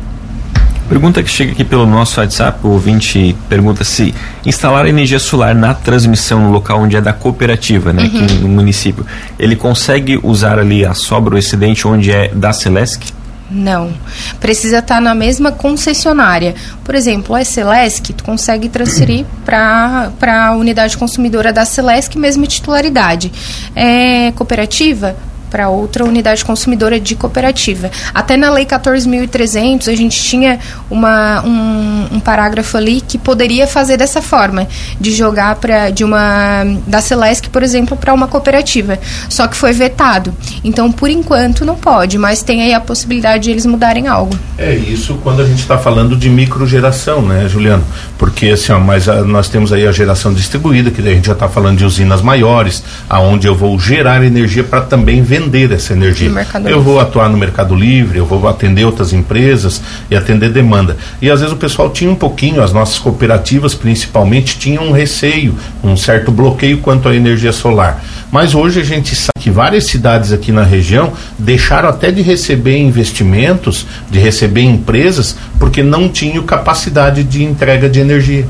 Pergunta 0.90 1.22
que 1.22 1.30
chega 1.30 1.52
aqui 1.52 1.64
pelo 1.64 1.86
nosso 1.86 2.20
WhatsApp, 2.20 2.66
o 2.66 2.70
ouvinte 2.72 3.36
pergunta 3.48 3.84
se 3.84 4.14
instalar 4.44 4.88
energia 4.88 5.20
solar 5.20 5.54
na 5.54 5.72
transmissão 5.72 6.42
no 6.42 6.52
local 6.52 6.82
onde 6.82 6.96
é 6.96 7.02
da 7.02 7.14
cooperativa, 7.14 7.94
né, 7.94 8.02
uhum. 8.02 8.08
aqui 8.08 8.34
no 8.34 8.50
município, 8.50 9.06
ele 9.38 9.56
consegue 9.56 10.20
usar 10.24 10.58
ali 10.58 10.84
a 10.84 10.96
sobra, 10.96 11.36
o 11.36 11.38
excedente 11.38 11.88
onde 11.88 12.12
é 12.12 12.30
da 12.30 12.52
Celesc? 12.52 13.14
Não. 13.52 13.92
Precisa 14.40 14.80
estar 14.80 15.02
na 15.02 15.16
mesma 15.16 15.52
concessionária. 15.52 16.56
Por 16.84 16.94
exemplo, 16.96 17.36
a 17.36 17.44
Celesc, 17.44 18.14
tu 18.14 18.24
consegue 18.24 18.70
transferir 18.70 19.26
para 19.46 20.12
a 20.48 20.52
unidade 20.52 20.98
consumidora 20.98 21.52
da 21.52 21.66
Celesc, 21.66 22.16
mesma 22.16 22.46
titularidade. 22.46 23.32
É 23.76 24.32
cooperativa? 24.36 25.16
Para 25.50 25.70
outra 25.70 26.06
unidade 26.06 26.46
consumidora 26.46 27.00
de 27.00 27.16
cooperativa. 27.16 27.90
Até 28.14 28.38
na 28.38 28.52
Lei 28.52 28.66
14.300 28.66 29.92
a 29.92 29.96
gente 29.96 30.22
tinha 30.22 30.60
uma, 30.90 31.44
um, 31.44 32.08
um, 32.14 32.20
parágrafo 32.20 32.78
ali 32.78 33.02
que 33.02 33.18
poderia 33.18 33.68
fazer 33.68 33.98
dessa 33.98 34.22
forma, 34.22 34.68
de 35.00 35.12
jogar 35.12 35.56
para 35.56 35.90
de 35.90 36.04
uma 36.04 36.64
da 36.86 37.02
Celesc, 37.02 37.50
por 37.50 37.64
exemplo, 37.64 37.98
para 37.98 38.14
uma 38.14 38.28
cooperativa. 38.28 39.00
Só 39.28 39.48
que 39.48 39.56
foi 39.56 39.74
vetado. 39.74 40.34
Então, 40.64 40.92
por 40.92 41.10
enquanto, 41.10 41.66
não 41.66 41.76
pode, 41.76 42.18
mas 42.18 42.44
tem 42.44 42.62
aí 42.62 42.74
a 42.74 42.80
possibilidade 42.80 43.46
de 43.46 43.52
eles 43.52 43.66
mudarem 43.66 44.08
algo. 44.08 44.38
É 44.58 44.76
isso 44.76 45.16
quando 45.24 45.42
a 45.42 45.46
gente 45.46 45.60
está 45.60 45.78
falando 45.78 46.16
de 46.16 46.30
microgeração, 46.30 47.22
né, 47.22 47.48
Juliano? 47.48 47.84
Porque 48.18 48.50
assim, 48.50 48.72
ó, 48.72 48.80
mas 48.80 49.10
a, 49.10 49.24
nós 49.24 49.50
temos 49.50 49.74
aí 49.74 49.88
a 49.88 49.92
geração 49.92 50.34
distribuída, 50.34 50.92
que 50.92 51.02
a 51.02 51.14
gente 51.14 51.28
já 51.28 51.34
está 51.34 51.50
falando 51.50 51.78
de 51.78 51.86
usinas 51.86 52.22
maiores, 52.22 52.84
aonde 53.10 53.48
eu 53.48 53.56
vou 53.56 53.80
gerar 53.80 54.24
energia 54.24 54.64
para 54.64 54.82
também 54.82 55.22
vender 55.22 55.39
vender 55.40 55.72
essa 55.72 55.94
energia. 55.94 56.30
Eu 56.70 56.82
vou 56.82 57.00
atuar 57.00 57.30
no 57.30 57.38
Mercado 57.38 57.74
Livre, 57.74 58.18
eu 58.18 58.26
vou 58.26 58.48
atender 58.48 58.86
outras 58.86 59.14
empresas 59.14 59.82
e 60.10 60.16
atender 60.16 60.50
demanda. 60.52 60.98
E 61.22 61.30
às 61.30 61.40
vezes 61.40 61.54
o 61.54 61.58
pessoal 61.58 61.90
tinha 61.90 62.12
um 62.12 62.16
pouquinho, 62.16 62.62
as 62.62 62.74
nossas 62.74 63.00
cooperativas 63.00 63.74
principalmente, 63.74 64.60
tinham 64.60 64.88
um 64.88 64.92
receio, 64.92 65.56
um 65.84 65.96
certo 65.96 66.32
bloqueio 66.32 66.80
quanto 66.80 67.08
à 67.08 67.16
energia 67.16 67.52
solar. 67.52 68.04
Mas 68.32 68.54
hoje 68.54 68.82
a 68.82 68.84
gente 68.84 69.16
sabe 69.16 69.40
que 69.40 69.50
várias 69.50 69.86
cidades 69.86 70.32
aqui 70.32 70.52
na 70.52 70.64
região 70.64 71.14
deixaram 71.38 71.90
até 71.90 72.12
de 72.12 72.22
receber 72.22 72.78
investimentos, 72.78 73.86
de 74.10 74.20
receber 74.20 74.62
empresas, 74.62 75.36
porque 75.58 75.82
não 75.82 76.10
tinham 76.10 76.44
capacidade 76.44 77.24
de 77.24 77.44
entrega 77.44 77.90
de 77.90 78.00
energia. 78.00 78.46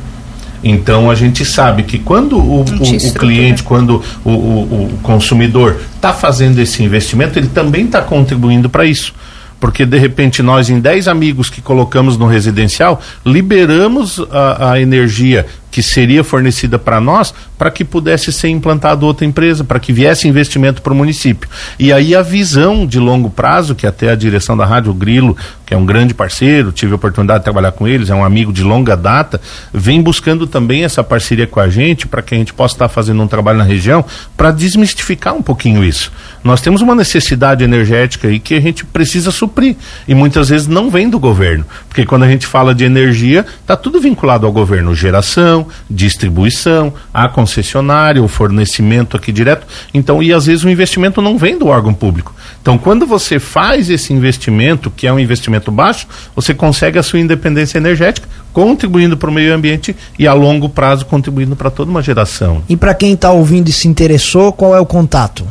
Então 0.64 1.10
a 1.10 1.16
gente 1.16 1.46
sabe 1.46 1.84
que 1.84 1.98
quando 1.98 2.38
o, 2.38 2.62
o, 2.62 2.64
o 2.64 3.14
cliente, 3.14 3.64
quando 3.64 4.04
o, 4.24 4.30
o 4.30 5.00
consumidor 5.02 5.80
está 5.96 6.14
fazendo 6.14 6.60
esse 6.60 6.84
investimento, 6.84 7.40
ele 7.40 7.48
também 7.48 7.86
está 7.86 8.02
contribuindo 8.02 8.70
para 8.70 8.86
isso. 8.86 9.14
Porque 9.60 9.86
de 9.86 9.98
repente 9.98 10.42
nós 10.42 10.70
em 10.70 10.80
10 10.80 11.08
amigos 11.08 11.50
que 11.50 11.62
colocamos 11.62 12.18
no 12.18 12.26
residencial 12.26 13.02
liberamos 13.26 14.20
a, 14.32 14.72
a 14.72 14.82
energia 14.82 15.46
que 15.72 15.82
seria 15.84 16.24
fornecida 16.24 16.80
para 16.80 17.00
nós 17.00 17.34
para 17.60 17.70
que 17.70 17.84
pudesse 17.84 18.32
ser 18.32 18.48
implantado 18.48 19.06
outra 19.06 19.26
empresa, 19.26 19.66
para 19.66 19.82
que 19.82 19.92
viesse 19.92 20.30
investimento 20.30 20.82
para 20.82 20.94
o 20.94 20.96
município. 20.96 21.50
E 21.78 21.92
aí 21.92 22.16
a 22.16 22.22
visão 22.22 22.88
de 22.88 22.98
longo 22.98 23.30
prazo, 23.30 23.76
que 23.76 23.86
até 23.86 24.10
a 24.10 24.16
direção 24.16 24.56
da 24.56 24.66
rádio, 24.66 24.94
Grilo, 24.94 25.36
que 25.66 25.74
é 25.74 25.78
um 25.78 25.86
grande 25.86 26.14
parceiro, 26.14 26.72
tive 26.72 26.94
a 26.94 26.96
oportunidade 26.96 27.42
de 27.42 27.44
trabalhar 27.44 27.74
com 27.74 27.86
eles, 27.86 28.10
é 28.10 28.16
um 28.16 28.24
amigo 28.24 28.54
de 28.54 28.64
longa 28.64 28.96
data, 28.96 29.42
vem 29.74 30.02
buscando 30.02 30.48
também 30.48 30.86
essa 30.86 31.04
parceria 31.04 31.46
com 31.46 31.60
a 31.60 31.68
gente 31.68 32.08
para 32.08 32.22
que 32.22 32.34
a 32.34 32.38
gente 32.38 32.54
possa 32.54 32.76
estar 32.76 32.88
fazendo 32.88 33.22
um 33.22 33.28
trabalho 33.28 33.58
na 33.58 33.66
região 33.66 34.06
para 34.38 34.52
desmistificar 34.52 35.36
um 35.36 35.42
pouquinho 35.42 35.84
isso. 35.84 36.14
Nós 36.42 36.62
temos 36.62 36.82
uma 36.82 36.96
necessidade 36.96 37.62
energética 37.62 38.30
aí 38.30 38.40
que 38.40 38.56
a 38.56 38.62
gente 38.62 38.86
precisa 38.86 39.32
suprir 39.32 39.76
e 40.08 40.16
muitas 40.16 40.48
vezes 40.48 40.66
não 40.66 40.90
vem 40.90 41.10
do 41.10 41.20
governo, 41.20 41.66
porque 41.90 42.06
quando 42.06 42.24
a 42.24 42.30
gente 42.30 42.48
fala 42.48 42.74
de 42.74 42.86
energia, 42.86 43.46
está 43.62 43.76
tudo 43.76 44.00
vinculado 44.00 44.46
ao 44.46 44.54
governo, 44.54 44.96
geração, 44.96 45.59
distribuição, 45.90 46.94
a 47.14 47.28
concessionária, 47.30 48.22
o 48.22 48.28
fornecimento 48.28 49.16
aqui 49.16 49.32
direto. 49.32 49.66
Então, 49.94 50.22
e 50.22 50.34
às 50.34 50.46
vezes 50.46 50.64
o 50.64 50.70
investimento 50.70 51.22
não 51.22 51.38
vem 51.38 51.58
do 51.58 51.68
órgão 51.68 51.94
público. 51.94 52.34
Então, 52.62 52.78
quando 52.78 53.06
você 53.06 53.40
faz 53.40 53.90
esse 53.90 54.14
investimento, 54.14 54.92
que 54.92 55.08
é 55.08 55.14
um 55.14 55.20
investimento 55.20 55.72
baixo, 55.72 56.08
você 56.36 56.54
consegue 56.54 57.00
a 57.00 57.04
sua 57.04 57.20
independência 57.20 57.78
energética, 57.78 58.28
contribuindo 58.52 59.18
para 59.18 59.30
o 59.30 59.34
meio 59.34 59.54
ambiente 59.54 59.96
e 60.18 60.28
a 60.28 60.34
longo 60.34 60.70
prazo 60.70 61.06
contribuindo 61.06 61.56
para 61.56 61.70
toda 61.70 61.90
uma 61.90 62.02
geração. 62.02 62.64
E 62.68 62.76
para 62.76 62.94
quem 62.94 63.14
está 63.14 63.32
ouvindo 63.32 63.70
e 63.70 63.72
se 63.72 63.88
interessou, 63.88 64.52
qual 64.52 64.76
é 64.76 64.80
o 64.80 64.86
contato? 64.86 65.46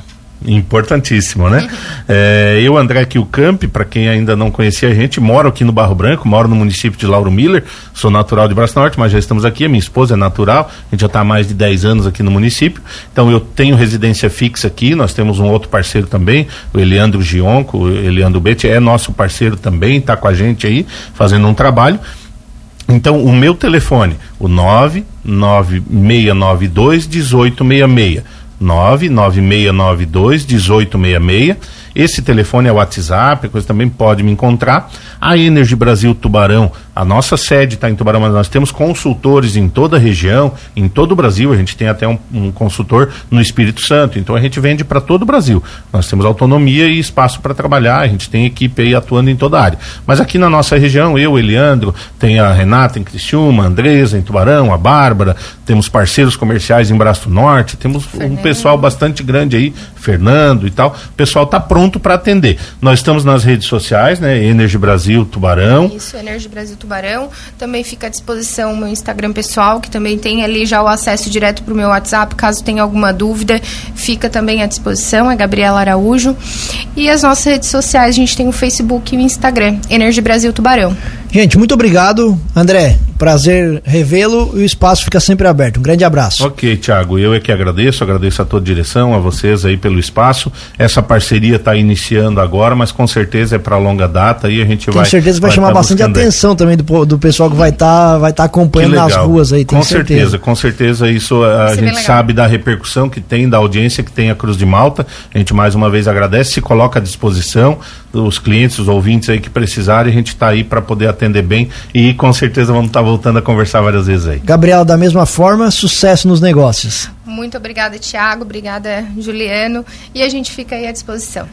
Importantíssimo, 0.46 1.48
né? 1.48 1.68
É, 2.10 2.58
eu, 2.62 2.78
André 2.78 3.04
Kilcamp, 3.04 3.64
para 3.64 3.84
quem 3.84 4.08
ainda 4.08 4.34
não 4.34 4.50
conhecia 4.50 4.88
a 4.88 4.94
gente, 4.94 5.20
moro 5.20 5.46
aqui 5.46 5.62
no 5.62 5.72
Barro 5.72 5.94
Branco, 5.94 6.26
moro 6.26 6.48
no 6.48 6.56
município 6.56 6.98
de 6.98 7.06
Lauro 7.06 7.30
Miller, 7.30 7.64
sou 7.92 8.10
natural 8.10 8.48
de 8.48 8.54
Braço 8.54 8.78
Norte, 8.78 8.98
mas 8.98 9.12
já 9.12 9.18
estamos 9.18 9.44
aqui, 9.44 9.66
a 9.66 9.68
minha 9.68 9.78
esposa 9.78 10.14
é 10.14 10.16
natural, 10.16 10.70
a 10.70 10.90
gente 10.90 11.02
já 11.02 11.06
está 11.06 11.20
há 11.20 11.24
mais 11.24 11.48
de 11.48 11.52
10 11.52 11.84
anos 11.84 12.06
aqui 12.06 12.22
no 12.22 12.30
município, 12.30 12.80
então 13.12 13.30
eu 13.30 13.40
tenho 13.40 13.76
residência 13.76 14.30
fixa 14.30 14.68
aqui, 14.68 14.94
nós 14.94 15.12
temos 15.12 15.38
um 15.38 15.48
outro 15.48 15.68
parceiro 15.68 16.06
também, 16.06 16.48
o 16.72 16.80
Eliandro 16.80 17.20
Gionco, 17.20 17.76
o 17.76 17.90
Eliandro 17.90 18.40
Betti, 18.40 18.66
é 18.66 18.80
nosso 18.80 19.12
parceiro 19.12 19.54
também, 19.54 19.98
está 19.98 20.16
com 20.16 20.28
a 20.28 20.32
gente 20.32 20.66
aí, 20.66 20.86
fazendo 21.12 21.46
um 21.46 21.52
trabalho. 21.52 22.00
Então, 22.88 23.22
o 23.22 23.36
meu 23.36 23.54
telefone, 23.54 24.16
o 24.38 24.48
99692 24.48 27.06
1866 27.06 28.37
99692 28.60 30.46
1866. 30.46 31.56
Esse 31.94 32.22
telefone 32.22 32.68
é 32.68 32.72
o 32.72 32.76
WhatsApp, 32.76 33.48
coisa 33.48 33.66
também 33.66 33.88
pode 33.88 34.22
me 34.22 34.30
encontrar. 34.30 34.90
A 35.20 35.36
Energy 35.36 35.74
Brasil 35.74 36.14
Tubarão, 36.14 36.70
a 36.94 37.04
nossa 37.04 37.36
sede 37.36 37.74
está 37.74 37.90
em 37.90 37.94
Tubarão, 37.94 38.20
mas 38.20 38.32
nós 38.32 38.48
temos 38.48 38.70
consultores 38.70 39.56
em 39.56 39.68
toda 39.68 39.96
a 39.96 40.00
região, 40.00 40.52
em 40.76 40.88
todo 40.88 41.12
o 41.12 41.16
Brasil. 41.16 41.52
A 41.52 41.56
gente 41.56 41.76
tem 41.76 41.88
até 41.88 42.06
um, 42.06 42.18
um 42.32 42.52
consultor 42.52 43.10
no 43.30 43.40
Espírito 43.40 43.80
Santo, 43.80 44.18
então 44.18 44.34
a 44.34 44.40
gente 44.40 44.60
vende 44.60 44.84
para 44.84 45.00
todo 45.00 45.22
o 45.22 45.26
Brasil. 45.26 45.62
Nós 45.92 46.08
temos 46.08 46.24
autonomia 46.24 46.86
e 46.88 46.98
espaço 46.98 47.40
para 47.40 47.54
trabalhar, 47.54 47.98
a 48.00 48.06
gente 48.06 48.28
tem 48.30 48.46
equipe 48.46 48.82
aí 48.82 48.94
atuando 48.94 49.30
em 49.30 49.36
toda 49.36 49.58
a 49.58 49.62
área. 49.62 49.78
Mas 50.06 50.20
aqui 50.20 50.38
na 50.38 50.50
nossa 50.50 50.76
região, 50.76 51.18
eu, 51.18 51.38
Eliandro, 51.38 51.94
tem 52.18 52.38
a 52.38 52.52
Renata 52.52 52.98
em 52.98 53.04
Criciúma, 53.04 53.64
a 53.64 53.66
Andresa 53.66 54.18
em 54.18 54.22
Tubarão, 54.22 54.72
a 54.72 54.78
Bárbara, 54.78 55.36
temos 55.64 55.88
parceiros 55.88 56.36
comerciais 56.36 56.90
em 56.90 56.96
Braço 56.96 57.30
Norte, 57.30 57.76
temos 57.76 58.06
um 58.14 58.36
pessoal 58.36 58.76
bastante 58.76 59.22
grande 59.22 59.56
aí, 59.56 59.74
Fernando 59.96 60.66
e 60.66 60.70
tal. 60.70 60.96
O 61.10 61.12
pessoal 61.12 61.44
está 61.44 61.60
pronto 61.60 61.77
para 62.00 62.14
atender. 62.14 62.58
Nós 62.80 63.00
estamos 63.00 63.24
nas 63.24 63.44
redes 63.44 63.66
sociais, 63.66 64.18
né? 64.18 64.42
Energy 64.42 64.78
Brasil 64.78 65.26
Tubarão. 65.26 65.92
Isso, 65.94 66.16
Energy 66.16 66.48
Brasil 66.48 66.76
Tubarão. 66.76 67.28
Também 67.58 67.84
fica 67.84 68.06
à 68.06 68.10
disposição 68.10 68.72
o 68.72 68.76
meu 68.76 68.88
Instagram 68.88 69.32
pessoal, 69.32 69.80
que 69.80 69.90
também 69.90 70.16
tem 70.16 70.42
ali 70.42 70.64
já 70.64 70.82
o 70.82 70.88
acesso 70.88 71.28
direto 71.28 71.62
para 71.62 71.74
o 71.74 71.76
meu 71.76 71.88
WhatsApp, 71.88 72.34
caso 72.34 72.64
tenha 72.64 72.82
alguma 72.82 73.12
dúvida, 73.12 73.60
fica 73.94 74.30
também 74.30 74.62
à 74.62 74.66
disposição, 74.66 75.30
é 75.30 75.36
Gabriela 75.36 75.80
Araújo. 75.80 76.34
E 76.96 77.10
as 77.10 77.22
nossas 77.22 77.44
redes 77.44 77.68
sociais, 77.68 78.14
a 78.14 78.18
gente 78.18 78.36
tem 78.36 78.48
o 78.48 78.52
Facebook 78.52 79.14
e 79.14 79.18
o 79.18 79.20
Instagram, 79.20 79.78
Energy 79.90 80.20
Brasil 80.20 80.52
Tubarão. 80.52 80.96
Gente, 81.30 81.58
muito 81.58 81.74
obrigado, 81.74 82.38
André. 82.56 82.98
Prazer 83.18 83.82
revê-lo 83.84 84.52
e 84.54 84.58
o 84.58 84.64
espaço 84.64 85.04
fica 85.04 85.18
sempre 85.18 85.46
aberto. 85.46 85.78
Um 85.78 85.82
grande 85.82 86.04
abraço. 86.04 86.46
Ok, 86.46 86.76
Tiago, 86.76 87.18
eu 87.18 87.34
é 87.34 87.40
que 87.40 87.50
agradeço, 87.50 88.04
agradeço 88.04 88.40
a 88.40 88.44
toda 88.44 88.62
a 88.62 88.64
direção, 88.64 89.12
a 89.12 89.18
vocês 89.18 89.64
aí 89.64 89.76
pelo 89.76 89.98
espaço. 89.98 90.52
Essa 90.78 91.02
parceria 91.02 91.56
está 91.56 91.74
iniciando 91.74 92.40
agora, 92.40 92.76
mas 92.76 92.92
com 92.92 93.06
certeza 93.08 93.56
é 93.56 93.58
para 93.58 93.76
longa 93.76 94.06
data 94.06 94.48
e 94.48 94.62
a 94.62 94.64
gente 94.64 94.86
tenho 94.86 94.94
vai. 94.94 95.04
Com 95.04 95.10
certeza 95.10 95.40
vai, 95.40 95.48
vai 95.48 95.54
chamar 95.54 95.68
tá 95.68 95.74
bastante 95.74 96.02
atenção 96.02 96.52
aí. 96.52 96.56
também 96.56 96.76
do, 96.76 97.04
do 97.04 97.18
pessoal 97.18 97.50
que 97.50 97.56
vai 97.56 97.70
estar 97.70 98.12
tá, 98.12 98.18
vai 98.18 98.32
tá 98.32 98.44
acompanhando 98.44 98.94
nas 98.94 99.16
ruas 99.16 99.52
aí. 99.52 99.64
Com 99.64 99.82
certeza. 99.82 100.20
certeza, 100.20 100.38
com 100.38 100.54
certeza 100.54 101.10
isso 101.10 101.42
a, 101.42 101.74
gente 101.74 102.00
sabe 102.02 102.32
da 102.32 102.46
repercussão 102.46 103.08
que 103.08 103.20
tem, 103.20 103.48
da 103.48 103.56
audiência 103.56 104.04
que 104.04 104.12
tem 104.12 104.30
a 104.30 104.34
Cruz 104.36 104.56
de 104.56 104.64
Malta. 104.64 105.04
A 105.34 105.36
gente 105.36 105.52
mais 105.52 105.74
uma 105.74 105.90
vez 105.90 106.06
agradece, 106.06 106.52
se 106.52 106.60
coloca 106.60 107.00
à 107.00 107.02
disposição 107.02 107.78
os 108.12 108.38
clientes, 108.38 108.78
os 108.78 108.88
ouvintes 108.88 109.28
aí 109.28 109.38
que 109.38 109.50
precisarem, 109.50 110.10
a 110.10 110.14
gente 110.14 110.28
está 110.28 110.48
aí 110.48 110.64
para 110.64 110.80
poder 110.80 111.08
atender 111.08 111.17
bem 111.42 111.68
e 111.92 112.14
com 112.14 112.32
certeza 112.32 112.72
vamos 112.72 112.88
estar 112.88 113.00
tá 113.00 113.04
voltando 113.06 113.38
a 113.38 113.42
conversar 113.42 113.80
várias 113.80 114.06
vezes 114.06 114.26
aí. 114.26 114.38
Gabriela, 114.38 114.84
da 114.84 114.96
mesma 114.96 115.26
forma, 115.26 115.70
sucesso 115.70 116.28
nos 116.28 116.40
negócios. 116.40 117.10
Muito 117.24 117.56
obrigada, 117.56 117.98
Tiago. 117.98 118.42
Obrigada, 118.42 119.04
Juliano. 119.18 119.84
E 120.14 120.22
a 120.22 120.28
gente 120.28 120.50
fica 120.52 120.76
aí 120.76 120.86
à 120.86 120.92
disposição. 120.92 121.46